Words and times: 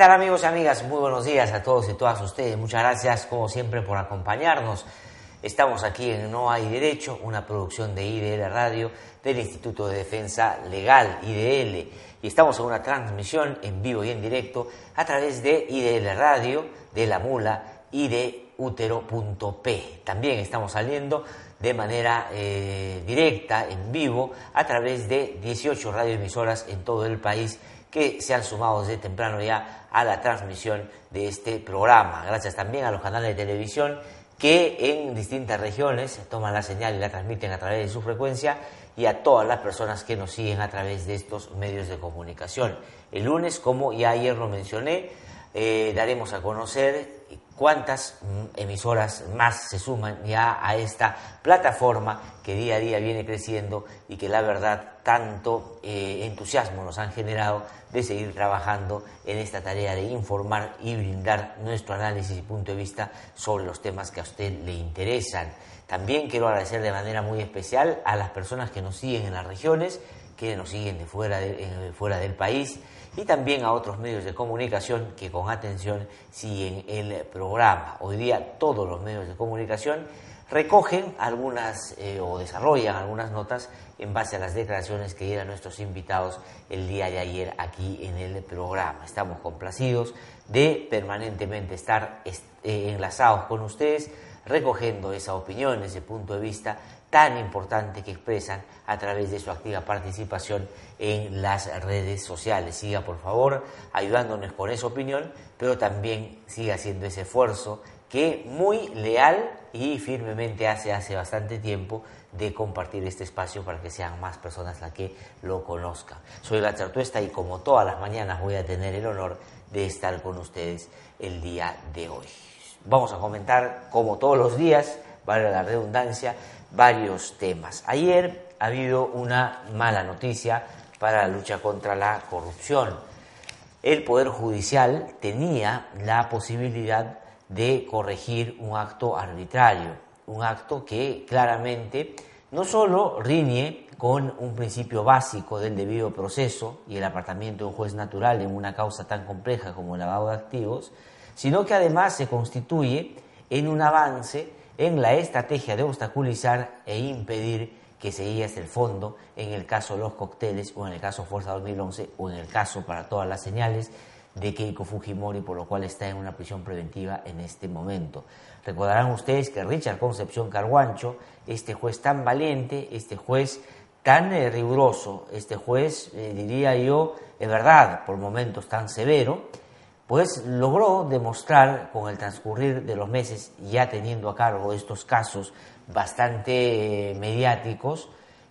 Tal 0.00 0.12
amigos 0.12 0.44
y 0.44 0.46
amigas? 0.46 0.82
Muy 0.84 0.98
buenos 0.98 1.26
días 1.26 1.52
a 1.52 1.62
todos 1.62 1.90
y 1.90 1.92
todas 1.92 2.18
ustedes. 2.22 2.56
Muchas 2.56 2.80
gracias 2.80 3.26
como 3.26 3.50
siempre 3.50 3.82
por 3.82 3.98
acompañarnos. 3.98 4.86
Estamos 5.42 5.84
aquí 5.84 6.10
en 6.10 6.30
No 6.30 6.50
hay 6.50 6.70
Derecho, 6.70 7.20
una 7.22 7.46
producción 7.46 7.94
de 7.94 8.06
IDL 8.06 8.50
Radio 8.50 8.90
del 9.22 9.40
Instituto 9.40 9.88
de 9.88 9.98
Defensa 9.98 10.56
Legal, 10.70 11.18
IDL. 11.20 11.86
Y 12.22 12.26
estamos 12.26 12.58
en 12.58 12.64
una 12.64 12.82
transmisión 12.82 13.58
en 13.60 13.82
vivo 13.82 14.02
y 14.02 14.08
en 14.08 14.22
directo 14.22 14.68
a 14.96 15.04
través 15.04 15.42
de 15.42 15.66
IDL 15.68 16.16
Radio, 16.16 16.64
de 16.94 17.06
La 17.06 17.18
Mula 17.18 17.82
y 17.92 18.08
de 18.08 18.52
útero.p. 18.56 20.00
También 20.02 20.38
estamos 20.38 20.72
saliendo 20.72 21.24
de 21.58 21.74
manera 21.74 22.30
eh, 22.32 23.02
directa, 23.06 23.68
en 23.68 23.92
vivo, 23.92 24.32
a 24.54 24.66
través 24.66 25.10
de 25.10 25.38
18 25.42 25.92
radioemisoras 25.92 26.64
en 26.70 26.84
todo 26.84 27.04
el 27.04 27.20
país 27.20 27.60
que 27.90 28.20
se 28.20 28.34
han 28.34 28.44
sumado 28.44 28.82
desde 28.82 28.98
temprano 28.98 29.42
ya 29.42 29.86
a 29.90 30.04
la 30.04 30.20
transmisión 30.20 30.88
de 31.10 31.28
este 31.28 31.58
programa. 31.58 32.24
Gracias 32.26 32.54
también 32.54 32.84
a 32.84 32.90
los 32.90 33.00
canales 33.00 33.36
de 33.36 33.44
televisión 33.44 33.98
que 34.38 34.76
en 34.80 35.14
distintas 35.14 35.60
regiones 35.60 36.18
toman 36.30 36.54
la 36.54 36.62
señal 36.62 36.94
y 36.94 36.98
la 36.98 37.10
transmiten 37.10 37.52
a 37.52 37.58
través 37.58 37.86
de 37.86 37.92
su 37.92 38.00
frecuencia 38.00 38.58
y 38.96 39.06
a 39.06 39.22
todas 39.22 39.46
las 39.46 39.58
personas 39.58 40.02
que 40.02 40.16
nos 40.16 40.32
siguen 40.32 40.60
a 40.60 40.70
través 40.70 41.06
de 41.06 41.14
estos 41.14 41.50
medios 41.56 41.88
de 41.88 41.98
comunicación. 41.98 42.78
El 43.12 43.24
lunes, 43.24 43.60
como 43.60 43.92
ya 43.92 44.10
ayer 44.10 44.36
lo 44.36 44.48
mencioné, 44.48 45.10
eh, 45.52 45.92
daremos 45.94 46.32
a 46.32 46.40
conocer 46.40 47.19
cuántas 47.60 48.14
mm, 48.22 48.58
emisoras 48.58 49.24
más 49.36 49.68
se 49.68 49.78
suman 49.78 50.24
ya 50.24 50.66
a 50.66 50.76
esta 50.76 51.14
plataforma 51.42 52.38
que 52.42 52.54
día 52.54 52.76
a 52.76 52.78
día 52.78 52.98
viene 53.00 53.26
creciendo 53.26 53.84
y 54.08 54.16
que 54.16 54.30
la 54.30 54.40
verdad 54.40 54.94
tanto 55.02 55.78
eh, 55.82 56.20
entusiasmo 56.24 56.82
nos 56.84 56.96
han 56.96 57.12
generado 57.12 57.64
de 57.92 58.02
seguir 58.02 58.32
trabajando 58.32 59.04
en 59.26 59.36
esta 59.36 59.60
tarea 59.60 59.94
de 59.94 60.04
informar 60.04 60.74
y 60.80 60.96
brindar 60.96 61.56
nuestro 61.62 61.96
análisis 61.96 62.38
y 62.38 62.40
punto 62.40 62.72
de 62.72 62.78
vista 62.78 63.10
sobre 63.34 63.66
los 63.66 63.82
temas 63.82 64.10
que 64.10 64.20
a 64.20 64.22
usted 64.22 64.58
le 64.64 64.72
interesan. 64.72 65.52
También 65.86 66.30
quiero 66.30 66.48
agradecer 66.48 66.80
de 66.80 66.92
manera 66.92 67.20
muy 67.20 67.42
especial 67.42 68.00
a 68.06 68.16
las 68.16 68.30
personas 68.30 68.70
que 68.70 68.80
nos 68.80 68.96
siguen 68.96 69.26
en 69.26 69.34
las 69.34 69.46
regiones, 69.46 70.00
que 70.34 70.56
nos 70.56 70.70
siguen 70.70 70.96
de 70.96 71.04
fuera, 71.04 71.38
de, 71.38 71.92
fuera 71.92 72.16
del 72.16 72.32
país 72.32 72.80
y 73.16 73.24
también 73.24 73.64
a 73.64 73.72
otros 73.72 73.98
medios 73.98 74.24
de 74.24 74.34
comunicación 74.34 75.12
que 75.16 75.30
con 75.30 75.50
atención 75.50 76.06
siguen 76.30 76.84
el 76.88 77.24
programa. 77.24 77.96
Hoy 78.00 78.16
día 78.16 78.58
todos 78.58 78.88
los 78.88 79.00
medios 79.02 79.26
de 79.26 79.34
comunicación 79.34 80.06
recogen 80.50 81.14
algunas 81.18 81.94
eh, 81.98 82.20
o 82.20 82.38
desarrollan 82.38 82.96
algunas 82.96 83.30
notas 83.30 83.68
en 83.98 84.12
base 84.12 84.36
a 84.36 84.38
las 84.38 84.54
declaraciones 84.54 85.14
que 85.14 85.24
dieron 85.24 85.48
nuestros 85.48 85.78
invitados 85.78 86.40
el 86.68 86.88
día 86.88 87.10
de 87.10 87.18
ayer 87.18 87.54
aquí 87.58 88.00
en 88.02 88.16
el 88.16 88.42
programa. 88.42 89.04
Estamos 89.04 89.38
complacidos 89.40 90.14
de 90.48 90.86
permanentemente 90.90 91.74
estar 91.74 92.22
eh, 92.24 92.92
enlazados 92.92 93.44
con 93.44 93.60
ustedes, 93.60 94.10
recogiendo 94.46 95.12
esa 95.12 95.34
opinión, 95.34 95.82
ese 95.82 96.00
punto 96.00 96.34
de 96.34 96.40
vista 96.40 96.78
tan 97.10 97.36
importante 97.38 98.02
que 98.02 98.12
expresan 98.12 98.62
a 98.86 98.98
través 98.98 99.30
de 99.30 99.40
su 99.40 99.50
activa 99.50 99.80
participación 99.82 100.68
en 100.98 101.42
las 101.42 101.82
redes 101.82 102.24
sociales. 102.24 102.76
Siga, 102.76 103.02
por 103.02 103.20
favor, 103.20 103.64
ayudándonos 103.92 104.52
con 104.52 104.70
esa 104.70 104.86
opinión, 104.86 105.32
pero 105.58 105.76
también 105.76 106.42
siga 106.46 106.74
haciendo 106.74 107.06
ese 107.06 107.22
esfuerzo 107.22 107.82
que 108.08 108.44
muy 108.46 108.88
leal 108.88 109.50
y 109.72 109.98
firmemente 109.98 110.66
hace 110.66 110.92
hace 110.92 111.14
bastante 111.14 111.58
tiempo 111.58 112.02
de 112.32 112.52
compartir 112.54 113.04
este 113.04 113.24
espacio 113.24 113.64
para 113.64 113.80
que 113.80 113.90
sean 113.90 114.20
más 114.20 114.36
personas 114.38 114.80
las 114.80 114.92
que 114.92 115.14
lo 115.42 115.64
conozcan. 115.64 116.18
Soy 116.42 116.60
la 116.60 116.74
Chartuesta 116.74 117.20
y 117.20 117.28
como 117.28 117.60
todas 117.60 117.86
las 117.86 118.00
mañanas 118.00 118.40
voy 118.40 118.54
a 118.54 118.64
tener 118.64 118.94
el 118.94 119.06
honor 119.06 119.38
de 119.72 119.86
estar 119.86 120.22
con 120.22 120.38
ustedes 120.38 120.88
el 121.18 121.40
día 121.40 121.76
de 121.94 122.08
hoy. 122.08 122.26
Vamos 122.84 123.12
a 123.12 123.18
comentar, 123.18 123.88
como 123.90 124.18
todos 124.18 124.38
los 124.38 124.56
días, 124.56 124.98
vale 125.26 125.50
la 125.50 125.62
redundancia, 125.62 126.34
varios 126.72 127.36
temas. 127.38 127.82
Ayer 127.86 128.48
ha 128.58 128.66
habido 128.66 129.06
una 129.06 129.62
mala 129.74 130.02
noticia 130.04 130.64
para 130.98 131.22
la 131.22 131.28
lucha 131.28 131.58
contra 131.58 131.94
la 131.94 132.20
corrupción. 132.28 132.94
El 133.82 134.04
Poder 134.04 134.28
Judicial 134.28 135.14
tenía 135.20 135.88
la 136.04 136.28
posibilidad 136.28 137.18
de 137.48 137.86
corregir 137.90 138.56
un 138.60 138.76
acto 138.76 139.16
arbitrario, 139.16 139.92
un 140.26 140.42
acto 140.42 140.84
que 140.84 141.24
claramente 141.28 142.14
no 142.50 142.64
solo 142.64 143.20
riñe 143.20 143.86
con 143.96 144.34
un 144.38 144.54
principio 144.54 145.04
básico 145.04 145.58
del 145.58 145.76
debido 145.76 146.10
proceso 146.10 146.80
y 146.88 146.96
el 146.96 147.04
apartamiento 147.04 147.64
de 147.64 147.70
un 147.70 147.76
juez 147.76 147.94
natural 147.94 148.40
en 148.40 148.54
una 148.54 148.74
causa 148.74 149.06
tan 149.06 149.24
compleja 149.24 149.72
como 149.72 149.94
el 149.94 150.00
lavado 150.00 150.28
de 150.28 150.34
activos, 150.34 150.92
sino 151.34 151.64
que 151.64 151.74
además 151.74 152.14
se 152.14 152.26
constituye 152.26 153.16
en 153.50 153.68
un 153.68 153.82
avance 153.82 154.52
en 154.80 155.02
la 155.02 155.12
estrategia 155.12 155.76
de 155.76 155.82
obstaculizar 155.82 156.80
e 156.86 156.98
impedir 156.98 157.78
que 157.98 158.10
se 158.10 158.24
llegue 158.24 158.46
el 158.58 158.66
fondo 158.66 159.18
en 159.36 159.52
el 159.52 159.66
caso 159.66 159.92
de 159.92 160.00
los 160.00 160.14
cócteles 160.14 160.72
o 160.74 160.86
en 160.86 160.94
el 160.94 161.00
caso 161.00 161.26
Fuerza 161.26 161.52
2011 161.52 162.08
o 162.16 162.30
en 162.30 162.38
el 162.38 162.46
caso 162.46 162.80
para 162.86 163.06
todas 163.06 163.28
las 163.28 163.42
señales 163.42 163.90
de 164.34 164.54
Keiko 164.54 164.86
Fujimori, 164.86 165.42
por 165.42 165.58
lo 165.58 165.66
cual 165.66 165.84
está 165.84 166.08
en 166.08 166.16
una 166.16 166.34
prisión 166.34 166.62
preventiva 166.64 167.20
en 167.26 167.40
este 167.40 167.68
momento. 167.68 168.24
Recordarán 168.64 169.10
ustedes 169.10 169.50
que 169.50 169.62
Richard 169.64 169.98
Concepción 169.98 170.48
Carguancho, 170.48 171.16
este 171.46 171.74
juez 171.74 172.00
tan 172.00 172.24
valiente, 172.24 172.88
este 172.92 173.16
juez 173.16 173.60
tan 174.02 174.32
eh, 174.32 174.48
riguroso, 174.48 175.26
este 175.30 175.56
juez, 175.56 176.10
eh, 176.14 176.32
diría 176.34 176.74
yo, 176.76 177.16
de 177.38 177.46
verdad, 177.46 178.06
por 178.06 178.16
momentos 178.16 178.66
tan 178.66 178.88
severo, 178.88 179.42
pues 180.10 180.44
logró 180.44 181.06
demostrar 181.08 181.90
con 181.92 182.10
el 182.10 182.18
transcurrir 182.18 182.82
de 182.82 182.96
los 182.96 183.08
meses, 183.08 183.52
ya 183.70 183.88
teniendo 183.88 184.28
a 184.28 184.34
cargo 184.34 184.72
estos 184.72 185.04
casos 185.04 185.52
bastante 185.86 187.12
eh, 187.12 187.14
mediáticos, 187.14 188.08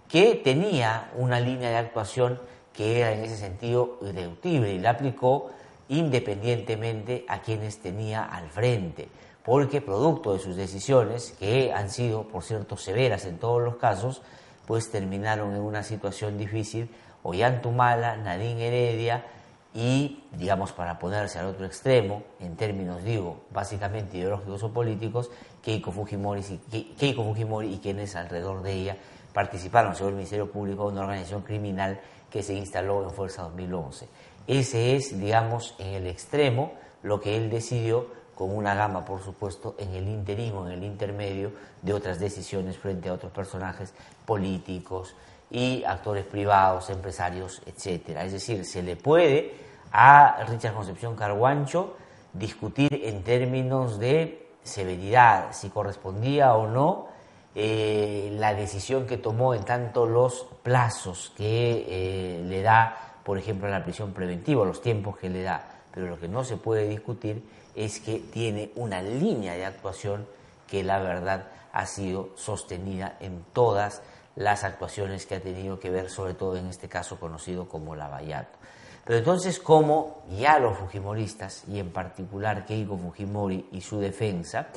que 0.07 0.35
tenía 0.35 1.11
una 1.17 1.41
línea 1.41 1.69
de 1.69 1.75
actuación 1.75 2.39
que 2.71 3.01
era 3.01 3.11
en 3.11 3.25
ese 3.25 3.35
sentido 3.35 3.97
irreductible 4.01 4.71
y 4.71 4.79
la 4.79 4.91
aplicó 4.91 5.49
independientemente 5.89 7.25
a 7.27 7.41
quienes 7.41 7.79
tenía 7.79 8.23
al 8.23 8.47
frente, 8.49 9.09
porque 9.43 9.81
producto 9.81 10.31
de 10.31 10.39
sus 10.39 10.55
decisiones, 10.55 11.35
que 11.39 11.73
han 11.73 11.89
sido, 11.89 12.23
por 12.29 12.43
cierto, 12.43 12.77
severas 12.77 13.25
en 13.25 13.37
todos 13.37 13.61
los 13.61 13.75
casos, 13.75 14.21
pues 14.65 14.89
terminaron 14.89 15.53
en 15.53 15.61
una 15.61 15.83
situación 15.83 16.37
difícil 16.37 16.89
Ollantumala, 17.21 18.15
Nadine 18.15 18.67
Heredia, 18.67 19.25
y, 19.73 20.23
digamos, 20.31 20.71
para 20.71 20.97
ponerse 20.97 21.37
al 21.37 21.45
otro 21.47 21.65
extremo, 21.65 22.23
en 22.39 22.55
términos, 22.55 23.03
digo, 23.03 23.41
básicamente 23.51 24.17
ideológicos 24.17 24.63
o 24.63 24.73
políticos, 24.73 25.29
Keiko 25.61 25.91
Fujimori, 25.91 27.73
y 27.73 27.79
quienes 27.79 28.15
alrededor 28.15 28.63
de 28.63 28.73
ella 28.73 28.97
participaron, 29.33 29.95
según 29.95 30.11
el 30.11 30.15
Ministerio 30.17 30.51
Público, 30.51 30.87
una 30.87 31.01
organización 31.01 31.43
criminal 31.43 31.99
que 32.31 32.41
se 32.41 32.53
instaló 32.55 33.03
en 33.03 33.11
Fuerza 33.11 33.43
2011. 33.43 34.07
Ese 34.47 34.95
es, 34.95 35.19
digamos, 35.19 35.75
en 35.77 35.93
el 35.93 36.07
extremo 36.07 36.73
lo 37.03 37.19
que 37.19 37.37
él 37.37 37.49
decidió 37.49 38.07
con 38.33 38.55
una 38.55 38.73
gama, 38.73 39.05
por 39.05 39.21
supuesto, 39.21 39.75
en 39.77 39.93
el 39.93 40.07
interino, 40.07 40.65
en 40.65 40.73
el 40.73 40.83
intermedio 40.83 41.51
de 41.81 41.93
otras 41.93 42.19
decisiones 42.19 42.77
frente 42.77 43.09
a 43.09 43.13
otros 43.13 43.31
personajes 43.31 43.93
políticos, 44.25 45.13
y 45.51 45.83
actores 45.83 46.25
privados, 46.25 46.89
empresarios, 46.89 47.61
etcétera. 47.65 48.23
Es 48.23 48.33
decir, 48.33 48.65
se 48.65 48.83
le 48.83 48.95
puede 48.95 49.53
a 49.91 50.43
Richard 50.47 50.73
Concepción 50.73 51.15
Carguancho 51.15 51.95
discutir 52.33 53.01
en 53.05 53.23
términos 53.23 53.99
de 53.99 54.47
severidad, 54.63 55.51
si 55.51 55.69
correspondía 55.69 56.53
o 56.53 56.67
no 56.67 57.07
eh, 57.55 58.29
la 58.33 58.53
decisión 58.53 59.07
que 59.07 59.17
tomó 59.17 59.55
en 59.55 59.63
tanto 59.63 60.05
los 60.05 60.45
plazos 60.61 61.33
que 61.35 61.85
eh, 61.87 62.43
le 62.45 62.61
da, 62.61 63.15
por 63.23 63.37
ejemplo, 63.37 63.67
la 63.67 63.83
prisión 63.83 64.13
preventiva, 64.13 64.65
los 64.65 64.81
tiempos 64.81 65.17
que 65.17 65.29
le 65.29 65.41
da. 65.41 65.67
Pero 65.91 66.07
lo 66.07 66.19
que 66.19 66.27
no 66.27 66.43
se 66.43 66.57
puede 66.57 66.87
discutir 66.87 67.43
es 67.75 67.99
que 67.99 68.19
tiene 68.19 68.71
una 68.75 69.01
línea 69.01 69.55
de 69.55 69.65
actuación 69.65 70.27
que 70.67 70.83
la 70.83 70.99
verdad 70.99 71.47
ha 71.73 71.85
sido 71.85 72.29
sostenida 72.35 73.17
en 73.19 73.43
todas 73.53 74.03
las 74.35 74.63
actuaciones 74.63 75.25
que 75.25 75.35
ha 75.35 75.41
tenido 75.41 75.79
que 75.79 75.89
ver, 75.89 76.09
sobre 76.09 76.33
todo 76.33 76.55
en 76.55 76.67
este 76.67 76.87
caso 76.87 77.19
conocido 77.19 77.67
como 77.67 77.95
Lavallato. 77.95 78.57
Pero 79.05 79.19
entonces, 79.19 79.59
como 79.59 80.23
ya 80.37 80.59
los 80.59 80.77
Fujimoristas, 80.77 81.63
y 81.67 81.79
en 81.79 81.91
particular 81.91 82.65
Keiko 82.65 82.97
Fujimori 82.97 83.67
y 83.71 83.81
su 83.81 83.99
defensa, 83.99 84.67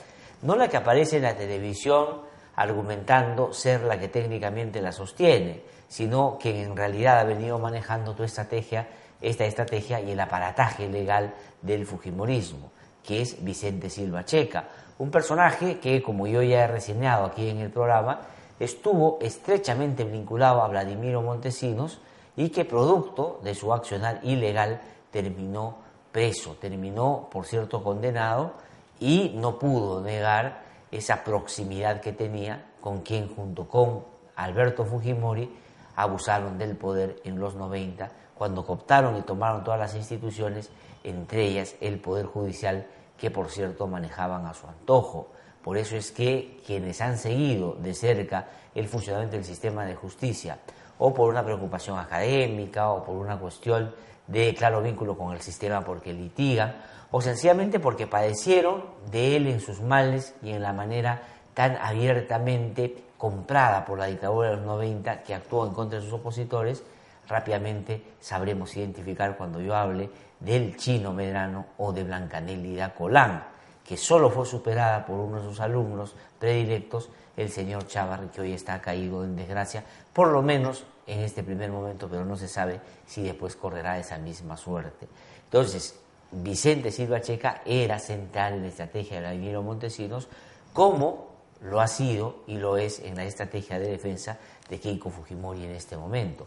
no 0.42 0.56
la 0.56 0.68
que 0.68 0.78
aparece 0.78 1.18
en 1.18 1.24
la 1.24 1.36
televisión 1.36 2.22
argumentando 2.56 3.52
ser 3.52 3.82
la 3.82 3.98
que 3.98 4.08
técnicamente 4.08 4.80
la 4.80 4.92
sostiene, 4.92 5.62
sino 5.88 6.38
que 6.38 6.62
en 6.62 6.76
realidad 6.76 7.20
ha 7.20 7.24
venido 7.24 7.58
manejando 7.58 8.14
tu 8.14 8.24
estrategia, 8.24 8.88
esta 9.20 9.44
estrategia 9.44 10.00
y 10.00 10.12
el 10.12 10.20
aparataje 10.20 10.88
legal 10.88 11.34
del 11.60 11.86
Fujimorismo, 11.86 12.72
que 13.02 13.22
es 13.22 13.42
Vicente 13.44 13.90
Silva 13.90 14.24
Checa, 14.24 14.64
un 14.98 15.10
personaje 15.10 15.78
que, 15.78 16.02
como 16.02 16.26
yo 16.26 16.42
ya 16.42 16.64
he 16.64 16.66
reseñado 16.66 17.26
aquí 17.26 17.48
en 17.48 17.58
el 17.58 17.70
programa, 17.70 18.20
estuvo 18.64 19.18
estrechamente 19.20 20.04
vinculado 20.04 20.62
a 20.62 20.68
Vladimiro 20.68 21.20
Montesinos 21.20 22.00
y 22.36 22.50
que 22.50 22.64
producto 22.64 23.40
de 23.42 23.54
su 23.54 23.72
accionar 23.72 24.20
ilegal 24.22 24.80
terminó 25.10 25.78
preso, 26.12 26.56
terminó, 26.60 27.28
por 27.32 27.46
cierto, 27.46 27.82
condenado 27.82 28.52
y 29.00 29.32
no 29.34 29.58
pudo 29.58 30.00
negar 30.00 30.62
esa 30.92 31.24
proximidad 31.24 32.00
que 32.00 32.12
tenía 32.12 32.66
con 32.80 33.00
quien 33.00 33.34
junto 33.34 33.66
con 33.66 34.04
Alberto 34.36 34.84
Fujimori 34.84 35.50
abusaron 35.96 36.56
del 36.56 36.76
poder 36.76 37.20
en 37.24 37.40
los 37.40 37.54
90, 37.54 38.10
cuando 38.34 38.64
cooptaron 38.64 39.16
y 39.16 39.22
tomaron 39.22 39.64
todas 39.64 39.80
las 39.80 39.94
instituciones, 39.94 40.70
entre 41.02 41.46
ellas 41.46 41.74
el 41.80 41.98
Poder 42.00 42.26
Judicial, 42.26 42.86
que 43.18 43.30
por 43.30 43.50
cierto 43.50 43.86
manejaban 43.86 44.46
a 44.46 44.54
su 44.54 44.66
antojo. 44.66 45.28
Por 45.62 45.78
eso 45.78 45.96
es 45.96 46.10
que 46.10 46.60
quienes 46.66 47.00
han 47.00 47.18
seguido 47.18 47.74
de 47.74 47.94
cerca 47.94 48.48
el 48.74 48.88
funcionamiento 48.88 49.36
del 49.36 49.44
sistema 49.44 49.84
de 49.84 49.94
justicia, 49.94 50.58
o 50.98 51.12
por 51.12 51.30
una 51.30 51.44
preocupación 51.44 51.98
académica, 51.98 52.90
o 52.90 53.04
por 53.04 53.16
una 53.16 53.38
cuestión 53.38 53.94
de 54.26 54.54
claro 54.54 54.82
vínculo 54.82 55.16
con 55.16 55.32
el 55.32 55.40
sistema 55.40 55.82
porque 55.82 56.12
litigan, 56.12 56.76
o 57.10 57.20
sencillamente 57.20 57.78
porque 57.78 58.06
padecieron 58.06 58.84
de 59.10 59.36
él 59.36 59.46
en 59.46 59.60
sus 59.60 59.80
males 59.80 60.34
y 60.42 60.50
en 60.50 60.62
la 60.62 60.72
manera 60.72 61.22
tan 61.54 61.76
abiertamente 61.76 63.04
comprada 63.18 63.84
por 63.84 63.98
la 63.98 64.06
dictadura 64.06 64.50
de 64.50 64.56
los 64.56 64.64
90 64.64 65.22
que 65.22 65.34
actuó 65.34 65.66
en 65.66 65.74
contra 65.74 65.98
de 65.98 66.04
sus 66.04 66.14
opositores, 66.14 66.82
rápidamente 67.28 68.02
sabremos 68.20 68.76
identificar 68.76 69.36
cuando 69.36 69.60
yo 69.60 69.76
hable 69.76 70.10
del 70.40 70.76
chino 70.76 71.12
Medrano 71.12 71.66
o 71.78 71.92
de 71.92 72.04
Blancanélida 72.04 72.94
Colán, 72.94 73.44
que 73.86 73.96
solo 73.96 74.30
fue 74.30 74.46
superada 74.46 75.04
por 75.04 75.18
uno 75.18 75.38
de 75.38 75.48
sus 75.48 75.60
alumnos 75.60 76.14
predilectos, 76.38 77.10
el 77.36 77.50
señor 77.50 77.86
Chávarri, 77.86 78.28
que 78.28 78.40
hoy 78.40 78.52
está 78.52 78.80
caído 78.80 79.24
en 79.24 79.36
desgracia, 79.36 79.84
por 80.12 80.28
lo 80.28 80.42
menos 80.42 80.84
en 81.06 81.20
este 81.20 81.42
primer 81.42 81.70
momento, 81.70 82.08
pero 82.08 82.24
no 82.24 82.36
se 82.36 82.48
sabe 82.48 82.80
si 83.06 83.22
después 83.22 83.56
correrá 83.56 83.98
esa 83.98 84.18
misma 84.18 84.56
suerte. 84.56 85.08
Entonces, 85.44 85.98
Vicente 86.30 86.90
Silva 86.90 87.20
Checa 87.20 87.62
era 87.66 87.98
central 87.98 88.54
en 88.54 88.62
la 88.62 88.68
estrategia 88.68 89.16
de 89.16 89.22
Vladimiro 89.22 89.62
Montesinos, 89.62 90.28
como 90.72 91.32
lo 91.60 91.80
ha 91.80 91.88
sido 91.88 92.42
y 92.46 92.56
lo 92.56 92.76
es 92.76 93.00
en 93.00 93.16
la 93.16 93.24
estrategia 93.24 93.78
de 93.78 93.88
defensa 93.88 94.38
de 94.68 94.80
Keiko 94.80 95.10
Fujimori 95.10 95.64
en 95.64 95.72
este 95.72 95.96
momento. 95.96 96.46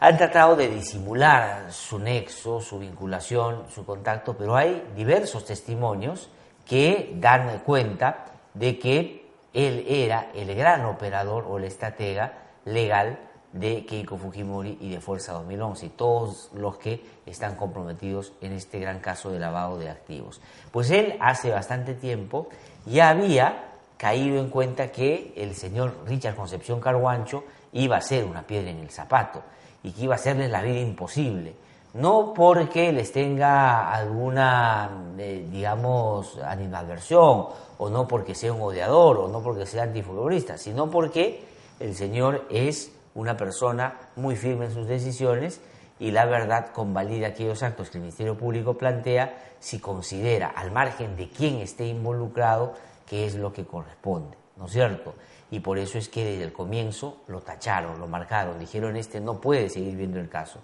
Han 0.00 0.18
tratado 0.18 0.56
de 0.56 0.68
disimular 0.68 1.72
su 1.72 1.98
nexo, 1.98 2.60
su 2.60 2.78
vinculación, 2.78 3.66
su 3.70 3.86
contacto, 3.86 4.36
pero 4.36 4.56
hay 4.56 4.90
diversos 4.96 5.44
testimonios 5.44 6.28
que 6.66 7.14
dan 7.16 7.58
cuenta 7.60 8.26
de 8.54 8.78
que 8.78 9.24
él 9.52 9.84
era 9.88 10.30
el 10.34 10.54
gran 10.54 10.84
operador 10.84 11.44
o 11.48 11.58
el 11.58 11.64
estratega 11.64 12.32
legal 12.64 13.18
de 13.52 13.86
Keiko 13.86 14.16
Fujimori 14.16 14.78
y 14.80 14.90
de 14.90 15.00
Fuerza 15.00 15.32
2011 15.32 15.86
y 15.86 15.88
todos 15.90 16.50
los 16.54 16.76
que 16.76 17.04
están 17.24 17.54
comprometidos 17.54 18.32
en 18.40 18.52
este 18.52 18.80
gran 18.80 18.98
caso 18.98 19.30
de 19.30 19.38
lavado 19.38 19.78
de 19.78 19.88
activos. 19.88 20.40
Pues 20.72 20.90
él 20.90 21.16
hace 21.20 21.50
bastante 21.50 21.94
tiempo 21.94 22.48
ya 22.84 23.10
había 23.10 23.70
caído 23.96 24.40
en 24.40 24.50
cuenta 24.50 24.90
que 24.90 25.32
el 25.36 25.54
señor 25.54 25.94
Richard 26.04 26.34
Concepción 26.34 26.80
Carguancho 26.80 27.44
iba 27.72 27.96
a 27.96 28.00
ser 28.00 28.24
una 28.24 28.42
piedra 28.44 28.70
en 28.70 28.80
el 28.80 28.90
zapato 28.90 29.42
y 29.84 29.92
que 29.92 30.02
iba 30.02 30.14
a 30.14 30.16
hacerles 30.16 30.50
la 30.50 30.62
vida 30.62 30.80
imposible. 30.80 31.54
No 31.94 32.34
porque 32.34 32.92
les 32.92 33.12
tenga 33.12 33.92
alguna, 33.92 35.12
eh, 35.16 35.46
digamos, 35.50 36.38
animadversión, 36.38 37.46
o 37.78 37.88
no 37.88 38.08
porque 38.08 38.34
sea 38.34 38.52
un 38.52 38.62
odiador, 38.62 39.18
o 39.18 39.28
no 39.28 39.42
porque 39.42 39.64
sea 39.64 39.84
antifutbolista, 39.84 40.58
sino 40.58 40.90
porque 40.90 41.44
el 41.78 41.94
señor 41.94 42.46
es 42.50 42.92
una 43.14 43.36
persona 43.36 44.10
muy 44.16 44.34
firme 44.34 44.66
en 44.66 44.74
sus 44.74 44.88
decisiones 44.88 45.60
y 46.00 46.10
la 46.10 46.26
verdad 46.26 46.72
convalida 46.72 47.28
aquellos 47.28 47.62
actos 47.62 47.90
que 47.90 47.98
el 47.98 48.02
Ministerio 48.02 48.36
Público 48.36 48.74
plantea 48.74 49.54
si 49.60 49.78
considera, 49.78 50.48
al 50.48 50.72
margen 50.72 51.16
de 51.16 51.28
quién 51.28 51.56
esté 51.58 51.86
involucrado, 51.86 52.74
qué 53.06 53.24
es 53.24 53.36
lo 53.36 53.52
que 53.52 53.64
corresponde, 53.64 54.36
¿no 54.56 54.66
es 54.66 54.72
cierto? 54.72 55.14
Y 55.50 55.60
por 55.60 55.78
eso 55.78 55.98
es 55.98 56.08
que 56.08 56.24
desde 56.24 56.42
el 56.42 56.52
comienzo 56.52 57.18
lo 57.28 57.40
tacharon, 57.40 58.00
lo 58.00 58.08
marcaron, 58.08 58.58
dijeron 58.58 58.96
este 58.96 59.20
no 59.20 59.40
puede 59.40 59.70
seguir 59.70 59.96
viendo 59.96 60.18
el 60.18 60.28
caso. 60.28 60.58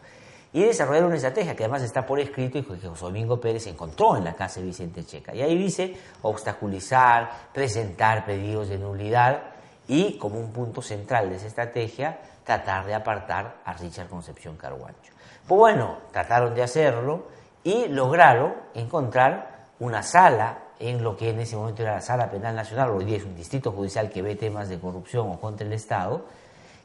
Y 0.52 0.64
desarrollaron 0.64 1.08
una 1.08 1.16
estrategia 1.16 1.54
que 1.54 1.64
además 1.64 1.82
está 1.82 2.04
por 2.04 2.18
escrito 2.18 2.58
y 2.58 2.62
que 2.62 2.88
José 2.88 3.04
Domingo 3.04 3.40
Pérez 3.40 3.66
encontró 3.66 4.16
en 4.16 4.24
la 4.24 4.34
casa 4.34 4.60
de 4.60 4.66
Vicente 4.66 5.04
Checa. 5.04 5.34
Y 5.34 5.42
ahí 5.42 5.56
dice 5.56 5.96
obstaculizar, 6.22 7.30
presentar 7.52 8.24
pedidos 8.24 8.68
de 8.68 8.78
nulidad 8.78 9.42
y 9.86 10.18
como 10.18 10.40
un 10.40 10.52
punto 10.52 10.82
central 10.82 11.30
de 11.30 11.36
esa 11.36 11.46
estrategia 11.46 12.18
tratar 12.44 12.84
de 12.86 12.94
apartar 12.94 13.58
a 13.64 13.72
Richard 13.74 14.08
Concepción 14.08 14.56
Carguancho. 14.56 15.12
Pues 15.46 15.58
bueno, 15.58 15.98
trataron 16.12 16.54
de 16.54 16.62
hacerlo 16.62 17.26
y 17.62 17.88
lograron 17.88 18.54
encontrar 18.74 19.66
una 19.78 20.02
sala 20.02 20.58
en 20.80 21.04
lo 21.04 21.16
que 21.16 21.30
en 21.30 21.40
ese 21.40 21.56
momento 21.56 21.82
era 21.82 21.94
la 21.94 22.00
Sala 22.00 22.30
Penal 22.30 22.56
Nacional, 22.56 22.90
hoy 22.90 23.04
día 23.04 23.18
es 23.18 23.24
un 23.24 23.36
distrito 23.36 23.70
judicial 23.70 24.10
que 24.10 24.22
ve 24.22 24.34
temas 24.34 24.68
de 24.68 24.80
corrupción 24.80 25.30
o 25.30 25.38
contra 25.38 25.66
el 25.66 25.72
Estado, 25.74 26.24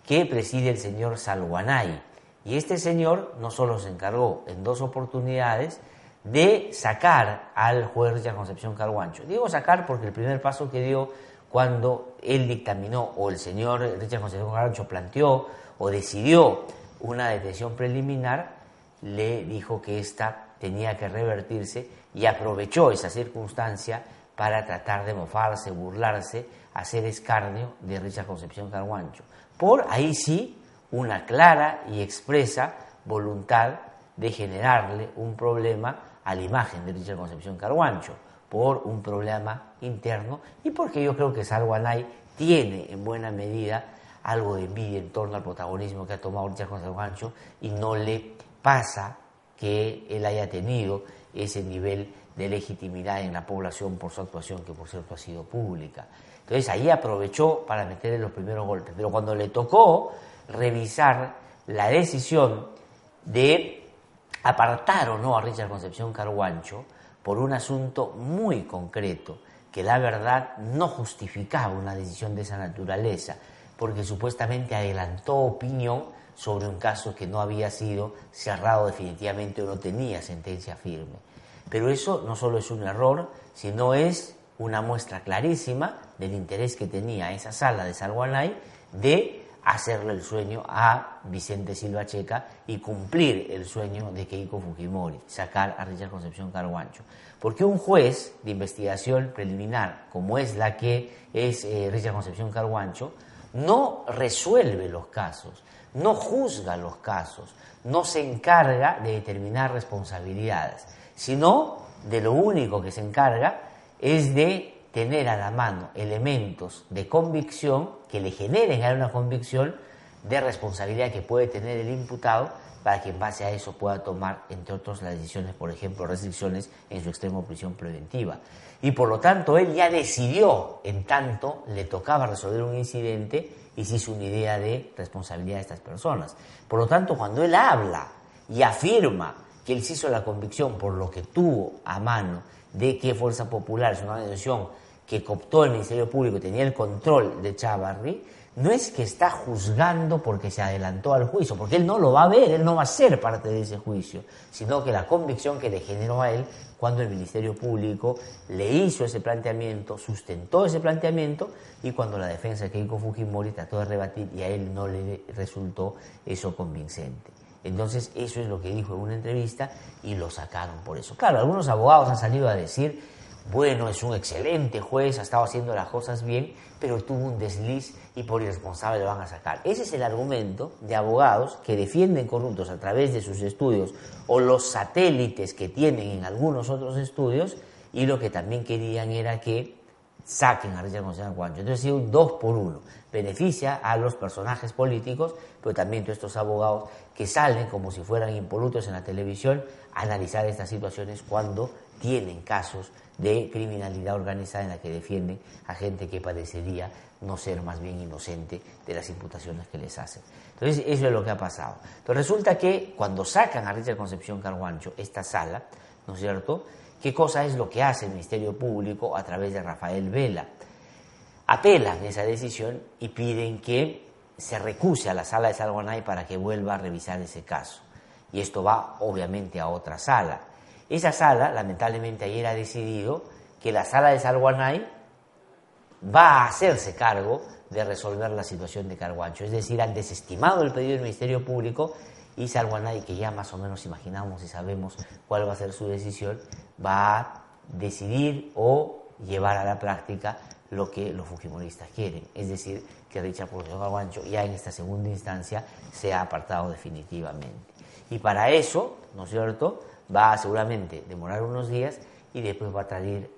que 0.05 0.25
preside 0.25 0.69
el 0.69 0.77
señor 0.77 1.17
Salguanay. 1.17 2.01
Y 2.45 2.57
este 2.57 2.77
señor 2.77 3.33
no 3.39 3.49
solo 3.49 3.79
se 3.79 3.89
encargó 3.89 4.43
en 4.47 4.63
dos 4.63 4.81
oportunidades 4.81 5.81
de 6.23 6.69
sacar 6.73 7.51
al 7.55 7.85
juez 7.85 8.13
Richard 8.13 8.35
Concepción 8.35 8.75
Carguancho. 8.75 9.23
Digo 9.23 9.49
sacar 9.49 9.85
porque 9.87 10.07
el 10.07 10.13
primer 10.13 10.41
paso 10.41 10.69
que 10.69 10.81
dio 10.81 11.09
cuando 11.49 12.15
él 12.21 12.47
dictaminó 12.47 13.13
o 13.17 13.29
el 13.29 13.39
señor 13.39 13.81
Richard 13.99 14.21
Concepción 14.21 14.51
Carguancho 14.51 14.87
planteó 14.87 15.47
o 15.79 15.89
decidió 15.89 16.65
una 16.99 17.29
detención 17.29 17.75
preliminar, 17.75 18.55
le 19.01 19.43
dijo 19.43 19.81
que 19.81 19.99
ésta 19.99 20.45
tenía 20.59 20.97
que 20.97 21.09
revertirse 21.09 21.89
y 22.13 22.27
aprovechó 22.27 22.91
esa 22.91 23.09
circunstancia 23.09 24.03
para 24.35 24.65
tratar 24.65 25.05
de 25.05 25.13
mofarse, 25.13 25.71
burlarse, 25.71 26.47
hacer 26.73 27.05
escarnio 27.05 27.73
de 27.81 27.99
Richard 27.99 28.25
Concepción 28.25 28.69
Carguancho. 28.69 29.23
Por 29.57 29.85
ahí 29.89 30.13
sí 30.13 30.61
una 30.95 31.25
clara 31.25 31.83
y 31.91 32.01
expresa 32.01 32.73
voluntad 33.03 33.73
de 34.15 34.31
generarle 34.31 35.09
un 35.17 35.35
problema 35.35 35.99
a 36.23 36.33
la 36.33 36.41
imagen 36.41 36.85
de 36.85 36.93
Richard 36.93 37.17
Concepción 37.17 37.57
Carguancho, 37.57 38.13
por 38.49 38.83
un 38.85 39.01
problema 39.01 39.73
interno 39.81 40.39
y 40.63 40.71
porque 40.71 41.03
yo 41.03 41.15
creo 41.15 41.33
que 41.33 41.43
Salguanay 41.43 42.05
tiene 42.37 42.89
en 42.89 43.03
buena 43.03 43.29
medida 43.29 43.83
algo 44.23 44.55
de 44.55 44.65
envidia 44.65 44.99
en 44.99 45.09
torno 45.09 45.35
al 45.35 45.43
protagonismo 45.43 46.07
que 46.07 46.13
ha 46.13 46.21
tomado 46.21 46.47
Richard 46.47 46.69
Concepción 46.69 47.33
y 47.59 47.69
no 47.69 47.95
le 47.95 48.33
pasa 48.61 49.17
que 49.57 50.07
él 50.09 50.25
haya 50.25 50.49
tenido 50.49 51.03
ese 51.33 51.61
nivel 51.61 52.13
de 52.37 52.49
legitimidad 52.49 53.21
en 53.21 53.33
la 53.33 53.45
población 53.45 53.97
por 53.97 54.11
su 54.11 54.21
actuación, 54.21 54.63
que 54.63 54.73
por 54.73 54.87
cierto 54.87 55.15
ha 55.15 55.17
sido 55.17 55.43
pública. 55.43 56.07
Entonces 56.41 56.69
ahí 56.69 56.89
aprovechó 56.89 57.65
para 57.65 57.85
meterle 57.85 58.19
los 58.19 58.31
primeros 58.31 58.67
golpes. 58.67 58.93
Pero 58.95 59.09
cuando 59.09 59.33
le 59.33 59.49
tocó 59.49 60.13
revisar 60.47 61.35
la 61.67 61.89
decisión 61.89 62.67
de 63.23 63.87
apartar 64.43 65.09
o 65.09 65.17
no 65.17 65.37
a 65.37 65.41
Richard 65.41 65.69
Concepción 65.69 66.13
Carguancho 66.13 66.85
por 67.23 67.39
un 67.39 67.53
asunto 67.53 68.11
muy 68.11 68.63
concreto, 68.63 69.39
que 69.71 69.83
la 69.83 69.97
verdad 69.97 70.57
no 70.57 70.87
justificaba 70.87 71.73
una 71.73 71.95
decisión 71.95 72.35
de 72.35 72.43
esa 72.43 72.57
naturaleza, 72.57 73.37
porque 73.77 74.03
supuestamente 74.03 74.75
adelantó 74.75 75.35
opinión 75.35 76.05
sobre 76.35 76.67
un 76.67 76.77
caso 76.77 77.15
que 77.15 77.25
no 77.27 77.41
había 77.41 77.71
sido 77.71 78.13
cerrado 78.31 78.85
definitivamente 78.85 79.63
o 79.63 79.65
no 79.65 79.79
tenía 79.79 80.21
sentencia 80.21 80.75
firme. 80.75 81.17
Pero 81.69 81.89
eso 81.89 82.23
no 82.25 82.35
solo 82.35 82.59
es 82.59 82.69
un 82.69 82.83
error, 82.83 83.31
sino 83.53 83.93
es 83.93 84.35
una 84.59 84.81
muestra 84.81 85.21
clarísima 85.21 85.97
del 86.17 86.33
interés 86.33 86.75
que 86.75 86.87
tenía 86.87 87.31
esa 87.31 87.51
sala 87.51 87.85
de 87.85 87.93
Salguanay 87.93 88.55
de 88.91 89.44
hacerle 89.65 90.13
el 90.13 90.21
sueño 90.21 90.63
a 90.67 91.19
Vicente 91.23 91.73
Silva 91.73 92.05
Checa 92.05 92.45
y 92.67 92.77
cumplir 92.77 93.47
el 93.51 93.65
sueño 93.65 94.11
de 94.11 94.27
Keiko 94.27 94.61
Fujimori, 94.61 95.19
sacar 95.25 95.75
a 95.77 95.83
Richard 95.85 96.11
Concepción 96.11 96.51
Carguancho. 96.51 97.01
Porque 97.39 97.65
un 97.65 97.79
juez 97.79 98.35
de 98.43 98.51
investigación 98.51 99.31
preliminar, 99.33 100.05
como 100.11 100.37
es 100.37 100.55
la 100.55 100.77
que 100.77 101.27
es 101.33 101.65
eh, 101.65 101.89
Richard 101.91 102.13
Concepción 102.13 102.51
Carguancho, 102.51 103.13
no 103.53 104.05
resuelve 104.07 104.87
los 104.87 105.07
casos, 105.07 105.63
no 105.95 106.13
juzga 106.13 106.77
los 106.77 106.97
casos, 106.97 107.55
no 107.85 108.03
se 108.03 108.21
encarga 108.21 108.99
de 109.01 109.13
determinar 109.13 109.71
responsabilidades, 109.71 110.85
sino 111.15 111.77
de 112.07 112.21
lo 112.21 112.33
único 112.33 112.81
que 112.81 112.91
se 112.91 113.01
encarga 113.01 113.61
es 113.99 114.35
de 114.35 114.75
tener 114.91 115.27
a 115.27 115.37
la 115.37 115.51
mano 115.51 115.89
elementos 115.95 116.85
de 116.89 117.07
convicción 117.07 117.89
que 118.15 118.21
le 118.21 118.31
generen 118.31 118.81
a 118.81 118.93
una 118.93 119.11
convicción 119.11 119.75
de 120.23 120.39
responsabilidad 120.39 121.11
que 121.11 121.21
puede 121.21 121.47
tener 121.47 121.79
el 121.79 121.89
imputado 121.89 122.49
para 122.81 123.01
que 123.01 123.09
en 123.09 123.19
base 123.19 123.43
a 123.43 123.51
eso 123.51 123.73
pueda 123.73 124.01
tomar, 124.05 124.43
entre 124.49 124.73
otros, 124.73 125.01
las 125.01 125.15
decisiones, 125.15 125.53
por 125.53 125.69
ejemplo, 125.69 126.07
restricciones 126.07 126.69
en 126.89 127.03
su 127.03 127.09
extremo 127.09 127.43
prisión 127.43 127.73
preventiva. 127.73 128.37
Y 128.81 128.91
por 128.91 129.09
lo 129.09 129.19
tanto, 129.19 129.57
él 129.57 129.73
ya 129.73 129.89
decidió, 129.89 130.79
en 130.85 131.03
tanto 131.03 131.65
le 131.67 131.83
tocaba 131.83 132.25
resolver 132.25 132.63
un 132.63 132.77
incidente 132.77 133.53
y 133.75 133.83
se 133.83 133.95
hizo 133.95 134.13
una 134.13 134.23
idea 134.23 134.59
de 134.59 134.93
responsabilidad 134.95 135.57
de 135.57 135.61
estas 135.63 135.81
personas. 135.81 136.37
Por 136.69 136.79
lo 136.79 136.87
tanto, 136.87 137.17
cuando 137.17 137.43
él 137.43 137.53
habla 137.53 138.07
y 138.47 138.61
afirma 138.61 139.35
que 139.65 139.73
él 139.73 139.83
se 139.83 139.91
hizo 139.91 140.07
la 140.07 140.23
convicción 140.23 140.77
por 140.77 140.93
lo 140.93 141.11
que 141.11 141.21
tuvo 141.21 141.81
a 141.83 141.99
mano 141.99 142.43
de 142.71 142.97
que 142.97 143.13
Fuerza 143.13 143.49
Popular 143.49 143.91
es 143.91 144.03
una 144.03 144.13
organización 144.13 144.69
que 145.07 145.23
cooptó 145.23 145.65
el 145.65 145.71
Ministerio 145.71 146.09
Público 146.09 146.37
y 146.37 146.41
tenía 146.41 146.63
el 146.63 146.73
control 146.73 147.41
de 147.41 147.55
Chavarri, 147.55 148.23
no 148.55 148.71
es 148.71 148.89
que 148.89 149.03
está 149.03 149.29
juzgando 149.29 150.23
porque 150.23 150.49
se 150.49 150.61
adelantó 150.61 151.13
al 151.13 151.25
juicio, 151.25 151.57
porque 151.57 151.75
él 151.75 151.85
no 151.85 151.99
lo 151.99 152.13
va 152.13 152.23
a 152.23 152.27
ver, 152.29 152.51
él 152.51 152.63
no 152.63 152.75
va 152.75 152.83
a 152.83 152.87
ser 152.87 153.19
parte 153.19 153.49
de 153.49 153.61
ese 153.61 153.77
juicio, 153.77 154.23
sino 154.49 154.83
que 154.83 154.93
la 154.93 155.05
convicción 155.07 155.59
que 155.59 155.69
le 155.69 155.81
generó 155.81 156.21
a 156.21 156.31
él 156.31 156.45
cuando 156.79 157.01
el 157.01 157.09
Ministerio 157.09 157.53
Público 157.53 158.17
le 158.49 158.71
hizo 158.71 159.03
ese 159.03 159.19
planteamiento, 159.19 159.97
sustentó 159.97 160.65
ese 160.65 160.79
planteamiento 160.79 161.49
y 161.83 161.91
cuando 161.91 162.17
la 162.17 162.27
defensa 162.27 162.65
de 162.65 162.71
Keiko 162.71 162.97
Fujimori 162.97 163.51
trató 163.51 163.79
de 163.79 163.85
rebatir 163.85 164.29
y 164.33 164.41
a 164.41 164.47
él 164.47 164.73
no 164.73 164.87
le 164.87 165.23
resultó 165.35 165.95
eso 166.25 166.55
convincente. 166.55 167.31
Entonces 167.65 168.11
eso 168.15 168.39
es 168.39 168.47
lo 168.47 168.61
que 168.61 168.69
dijo 168.69 168.93
en 168.93 168.99
una 169.01 169.15
entrevista 169.15 169.71
y 170.03 170.15
lo 170.15 170.29
sacaron 170.29 170.77
por 170.85 170.97
eso. 170.97 171.15
Claro, 171.15 171.39
algunos 171.39 171.67
abogados 171.67 172.07
han 172.07 172.17
salido 172.17 172.47
a 172.47 172.55
decir 172.55 173.14
bueno, 173.51 173.87
es 173.89 174.01
un 174.01 174.15
excelente 174.15 174.81
juez, 174.81 175.19
ha 175.19 175.21
estado 175.21 175.43
haciendo 175.43 175.75
las 175.75 175.89
cosas 175.89 176.23
bien, 176.23 176.53
pero 176.79 177.03
tuvo 177.03 177.25
un 177.25 177.37
desliz 177.37 177.95
y 178.15 178.23
por 178.23 178.41
irresponsable 178.41 178.99
lo 178.99 179.05
van 179.05 179.21
a 179.21 179.27
sacar. 179.27 179.61
Ese 179.63 179.83
es 179.83 179.93
el 179.93 180.03
argumento 180.03 180.73
de 180.81 180.95
abogados 180.95 181.57
que 181.63 181.75
defienden 181.75 182.27
corruptos 182.27 182.69
a 182.69 182.79
través 182.79 183.13
de 183.13 183.21
sus 183.21 183.41
estudios 183.41 183.93
o 184.27 184.39
los 184.39 184.69
satélites 184.71 185.53
que 185.53 185.69
tienen 185.69 186.09
en 186.09 186.25
algunos 186.25 186.69
otros 186.69 186.97
estudios 186.97 187.57
y 187.93 188.05
lo 188.07 188.19
que 188.19 188.29
también 188.29 188.63
querían 188.63 189.11
era 189.11 189.39
que 189.39 189.75
saquen 190.25 190.73
a 190.73 190.81
Richard 190.81 191.03
González 191.03 191.35
Juancho. 191.35 191.61
Entonces, 191.61 191.91
un 191.91 192.11
dos 192.11 192.33
por 192.33 192.55
uno. 192.55 192.81
Beneficia 193.11 193.75
a 193.75 193.95
los 193.95 194.15
personajes 194.15 194.73
políticos, 194.73 195.35
pero 195.61 195.73
también 195.73 196.03
a 196.09 196.11
estos 196.11 196.35
abogados 196.35 196.89
que 197.13 197.27
salen 197.27 197.67
como 197.67 197.91
si 197.91 198.01
fueran 198.01 198.35
impolutos 198.35 198.87
en 198.87 198.93
la 198.93 199.03
televisión 199.03 199.63
a 199.93 200.01
analizar 200.01 200.45
estas 200.45 200.67
situaciones 200.67 201.23
cuando 201.27 201.69
tienen 202.01 202.41
casos 202.41 202.91
de 203.17 203.49
criminalidad 203.53 204.15
organizada 204.15 204.65
en 204.65 204.69
la 204.71 204.77
que 204.79 204.89
defienden 204.89 205.39
a 205.67 205.75
gente 205.75 206.09
que 206.09 206.19
parecería 206.19 206.91
no 207.21 207.37
ser 207.37 207.61
más 207.61 207.79
bien 207.79 208.01
inocente 208.01 208.61
de 208.85 208.93
las 208.93 209.09
imputaciones 209.09 209.67
que 209.67 209.77
les 209.77 209.97
hacen. 209.97 210.21
Entonces, 210.53 210.83
eso 210.85 211.07
es 211.07 211.13
lo 211.13 211.23
que 211.23 211.29
ha 211.29 211.37
pasado. 211.37 211.75
Pero 212.05 212.17
resulta 212.17 212.57
que 212.57 212.93
cuando 212.97 213.23
sacan 213.23 213.65
a 213.67 213.71
Richard 213.71 213.95
Concepción 213.95 214.41
Carguancho 214.41 214.93
esta 214.97 215.23
sala, 215.23 215.63
¿no 216.07 216.13
es 216.15 216.19
cierto? 216.19 216.65
¿Qué 217.01 217.13
cosa 217.13 217.45
es 217.45 217.55
lo 217.55 217.69
que 217.69 217.83
hace 217.83 218.05
el 218.05 218.11
Ministerio 218.11 218.57
Público 218.57 219.15
a 219.15 219.23
través 219.23 219.53
de 219.53 219.61
Rafael 219.61 220.09
Vela? 220.09 220.47
Apelan 221.47 222.03
esa 222.03 222.23
decisión 222.23 222.81
y 222.99 223.09
piden 223.09 223.59
que 223.59 224.05
se 224.37 224.59
recuse 224.59 225.09
a 225.09 225.13
la 225.13 225.23
sala 225.23 225.49
de 225.49 225.53
Salguanay 225.53 226.03
para 226.03 226.25
que 226.25 226.37
vuelva 226.37 226.75
a 226.75 226.77
revisar 226.77 227.21
ese 227.21 227.43
caso. 227.43 227.81
Y 228.31 228.41
esto 228.41 228.63
va 228.63 228.97
obviamente 228.99 229.59
a 229.59 229.67
otra 229.67 229.97
sala. 229.97 230.41
Esa 230.89 231.11
sala, 231.11 231.51
lamentablemente 231.51 232.25
ayer 232.25 232.45
ha 232.47 232.53
decidido 232.53 233.23
que 233.61 233.71
la 233.71 233.85
sala 233.85 234.09
de 234.09 234.19
Salguanay 234.19 234.85
va 236.13 236.41
a 236.41 236.47
hacerse 236.47 236.95
cargo 236.95 237.41
de 237.69 237.83
resolver 237.83 238.29
la 238.31 238.43
situación 238.43 238.87
de 238.87 238.97
Carguancho. 238.97 239.43
Es 239.43 239.51
decir, 239.51 239.81
han 239.81 239.93
desestimado 239.93 240.63
el 240.63 240.71
pedido 240.71 240.93
del 240.93 241.01
Ministerio 241.01 241.43
Público 241.43 241.93
y 242.37 242.47
Salguanay, 242.47 243.01
que 243.01 243.15
ya 243.15 243.31
más 243.31 243.53
o 243.53 243.57
menos 243.57 243.85
imaginamos 243.85 244.43
y 244.43 244.47
sabemos 244.47 244.97
cuál 245.27 245.47
va 245.47 245.53
a 245.53 245.55
ser 245.55 245.73
su 245.73 245.87
decisión, 245.87 246.39
va 246.83 247.19
a 247.19 247.43
decidir 247.69 248.51
o 248.55 249.03
llevar 249.25 249.57
a 249.57 249.63
la 249.63 249.79
práctica 249.79 250.37
lo 250.69 250.91
que 250.91 251.13
los 251.13 251.27
fujimoristas 251.27 251.87
quieren. 251.95 252.27
Es 252.33 252.49
decir, 252.49 252.85
que 253.09 253.21
Richard 253.21 253.47
Portillo 253.47 253.79
Carguancho 253.79 254.23
ya 254.25 254.43
en 254.43 254.51
esta 254.51 254.71
segunda 254.71 255.09
instancia 255.09 255.65
se 255.93 256.13
ha 256.13 256.21
apartado 256.21 256.69
definitivamente. 256.69 257.73
Y 258.09 258.19
para 258.19 258.49
eso, 258.49 258.97
¿no 259.15 259.23
es 259.23 259.29
cierto?, 259.29 259.81
va 260.13 260.33
a 260.33 260.37
seguramente 260.37 261.03
demorar 261.07 261.41
unos 261.41 261.69
días 261.69 261.99
y 262.33 262.41
después 262.41 262.75
va 262.75 262.81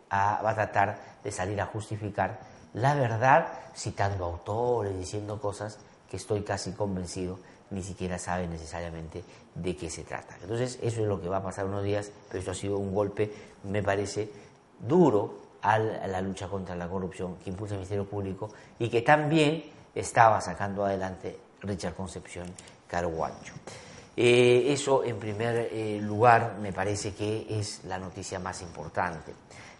a, 0.09 0.41
va 0.41 0.49
a 0.49 0.55
tratar 0.55 0.99
de 1.23 1.31
salir 1.31 1.61
a 1.61 1.65
justificar 1.67 2.39
la 2.73 2.95
verdad 2.95 3.47
citando 3.75 4.25
autores, 4.25 4.97
diciendo 4.97 5.39
cosas 5.39 5.77
que 6.09 6.17
estoy 6.17 6.41
casi 6.41 6.71
convencido 6.71 7.39
ni 7.71 7.83
siquiera 7.83 8.17
sabe 8.17 8.47
necesariamente 8.47 9.23
de 9.55 9.75
qué 9.75 9.89
se 9.89 10.03
trata. 10.03 10.37
Entonces, 10.41 10.79
eso 10.81 11.01
es 11.01 11.07
lo 11.07 11.21
que 11.21 11.29
va 11.29 11.37
a 11.37 11.43
pasar 11.43 11.65
unos 11.65 11.83
días, 11.83 12.11
pero 12.27 12.39
esto 12.39 12.51
ha 12.51 12.55
sido 12.55 12.77
un 12.77 12.93
golpe, 12.93 13.31
me 13.63 13.83
parece, 13.83 14.29
duro 14.79 15.47
a 15.61 15.79
la 15.79 16.21
lucha 16.21 16.47
contra 16.47 16.75
la 16.75 16.87
corrupción 16.87 17.37
que 17.37 17.49
impulsa 17.49 17.73
el 17.73 17.79
Ministerio 17.79 18.05
Público 18.05 18.49
y 18.79 18.89
que 18.89 19.01
también 19.01 19.65
estaba 19.93 20.39
sacando 20.39 20.85
adelante 20.85 21.37
Richard 21.61 21.95
Concepción 21.95 22.47
Carguancho. 22.87 23.53
Eh, 24.15 24.73
eso, 24.73 25.03
en 25.03 25.17
primer 25.19 25.69
eh, 25.71 25.99
lugar, 26.01 26.57
me 26.61 26.73
parece 26.73 27.13
que 27.13 27.45
es 27.49 27.83
la 27.85 27.99
noticia 27.99 28.39
más 28.39 28.61
importante. 28.61 29.33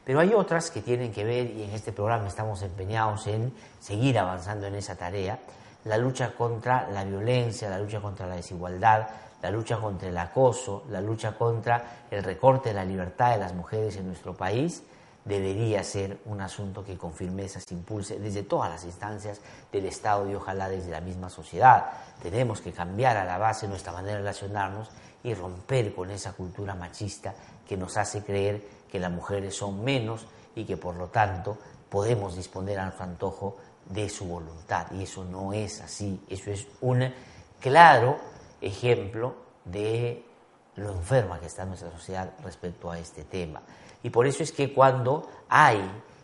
Pero 0.06 0.20
hay 0.20 0.34
otras 0.34 0.72
que 0.72 0.82
tienen 0.82 1.12
que 1.12 1.24
ver, 1.24 1.48
y 1.48 1.64
en 1.64 1.72
este 1.72 1.92
programa 1.92 2.28
estamos 2.28 2.62
empeñados 2.62 3.28
en 3.28 3.52
seguir 3.80 4.18
avanzando 4.20 4.68
en 4.68 4.76
esa 4.76 4.96
tarea, 4.96 5.40
la 5.88 5.98
lucha 5.98 6.34
contra 6.36 6.90
la 6.92 7.04
violencia, 7.04 7.70
la 7.70 7.80
lucha 7.80 8.02
contra 8.02 8.28
la 8.28 8.36
desigualdad, 8.36 9.08
la 9.42 9.52
lucha 9.52 9.78
contra 9.78 10.10
el 10.10 10.18
acoso, 10.18 10.84
la 10.90 11.02
lucha 11.02 11.38
contra 11.38 12.06
el 12.12 12.24
recorte 12.24 12.70
de 12.70 12.76
la 12.76 12.86
libertad 12.86 13.32
de 13.32 13.38
las 13.38 13.54
mujeres 13.54 13.96
en 13.98 14.08
nuestro 14.08 14.36
país, 14.36 14.84
debería 15.24 15.84
ser 15.84 16.20
un 16.26 16.42
asunto 16.42 16.84
que 16.84 16.98
con 16.98 17.14
firmeza 17.14 17.60
se 17.60 17.74
impulse 17.74 18.18
desde 18.20 18.44
todas 18.44 18.70
las 18.70 18.84
instancias 18.86 19.42
del 19.72 19.86
Estado 19.86 20.30
y 20.30 20.36
ojalá 20.36 20.70
desde 20.70 20.92
la 20.92 21.02
misma 21.02 21.30
sociedad. 21.30 21.86
Tenemos 22.22 22.62
que 22.62 22.72
cambiar 22.72 23.18
a 23.18 23.26
la 23.26 23.38
base 23.38 23.68
nuestra 23.68 23.92
manera 23.92 24.14
de 24.14 24.20
relacionarnos 24.20 24.90
y 25.24 25.34
romper 25.34 25.94
con 25.94 26.12
esa 26.12 26.34
cultura 26.34 26.76
machista 26.76 27.34
que 27.68 27.76
nos 27.76 27.98
hace 27.98 28.24
creer 28.24 28.64
que 28.90 29.00
las 29.00 29.12
mujeres 29.12 29.56
son 29.56 29.84
menos 29.84 30.26
y 30.56 30.64
que 30.64 30.78
por 30.78 30.96
lo 30.96 31.08
tanto 31.08 31.58
podemos 31.90 32.36
disponer 32.36 32.80
a 32.80 32.86
nuestro 32.86 33.04
antojo 33.04 33.58
de 33.90 34.10
su 34.10 34.26
voluntad. 34.26 34.88
Y 34.92 35.04
eso 35.04 35.24
no 35.26 35.54
es 35.54 35.82
así, 35.82 36.22
eso 36.30 36.52
es 36.52 36.68
un 36.82 37.12
claro 37.60 38.20
ejemplo 38.62 39.36
de 39.66 40.24
lo 40.76 40.92
enferma 40.92 41.40
que 41.40 41.48
está 41.48 41.66
nuestra 41.66 41.92
sociedad 41.92 42.32
respecto 42.44 42.92
a 42.92 43.00
este 43.00 43.24
tema. 43.24 43.62
Y 44.04 44.10
por 44.10 44.28
eso 44.28 44.44
es 44.44 44.52
que 44.52 44.74
cuando 44.74 45.28
hay 45.50 45.80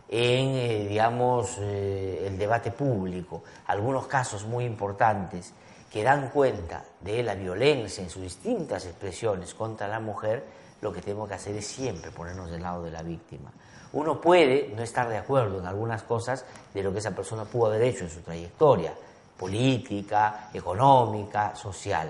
en, 0.10 0.50
eh, 0.50 0.88
digamos, 0.88 1.58
eh, 1.60 2.28
el 2.28 2.38
debate 2.38 2.72
público 2.72 3.44
algunos 3.66 4.06
casos 4.06 4.46
muy 4.46 4.66
importantes 4.66 5.54
que 5.92 6.04
dan 6.04 6.30
cuenta 6.30 6.86
de 7.02 7.24
la 7.24 7.36
violencia 7.36 8.04
en 8.04 8.10
sus 8.10 8.22
distintas 8.22 8.86
expresiones 8.86 9.54
contra 9.54 9.88
la 9.88 10.00
mujer, 10.00 10.44
lo 10.82 10.92
que 10.92 11.02
tenemos 11.02 11.28
que 11.30 11.36
hacer 11.36 11.56
es 11.56 11.68
siempre 11.68 12.12
ponernos 12.12 12.52
del 12.52 12.62
lado 12.62 12.84
de 12.84 12.92
la 12.92 13.02
víctima. 13.02 13.52
Uno 13.94 14.20
puede 14.20 14.74
no 14.76 14.82
estar 14.82 15.08
de 15.08 15.18
acuerdo 15.18 15.60
en 15.60 15.68
algunas 15.68 16.04
cosas 16.04 16.46
de 16.74 16.82
lo 16.82 16.92
que 16.92 17.00
esa 17.00 17.16
persona 17.16 17.46
pudo 17.46 17.68
haber 17.68 17.84
hecho 17.84 18.04
en 18.04 18.10
su 18.10 18.22
trayectoria, 18.22 18.94
política, 19.38 20.50
económica, 20.52 21.56
social, 21.56 22.10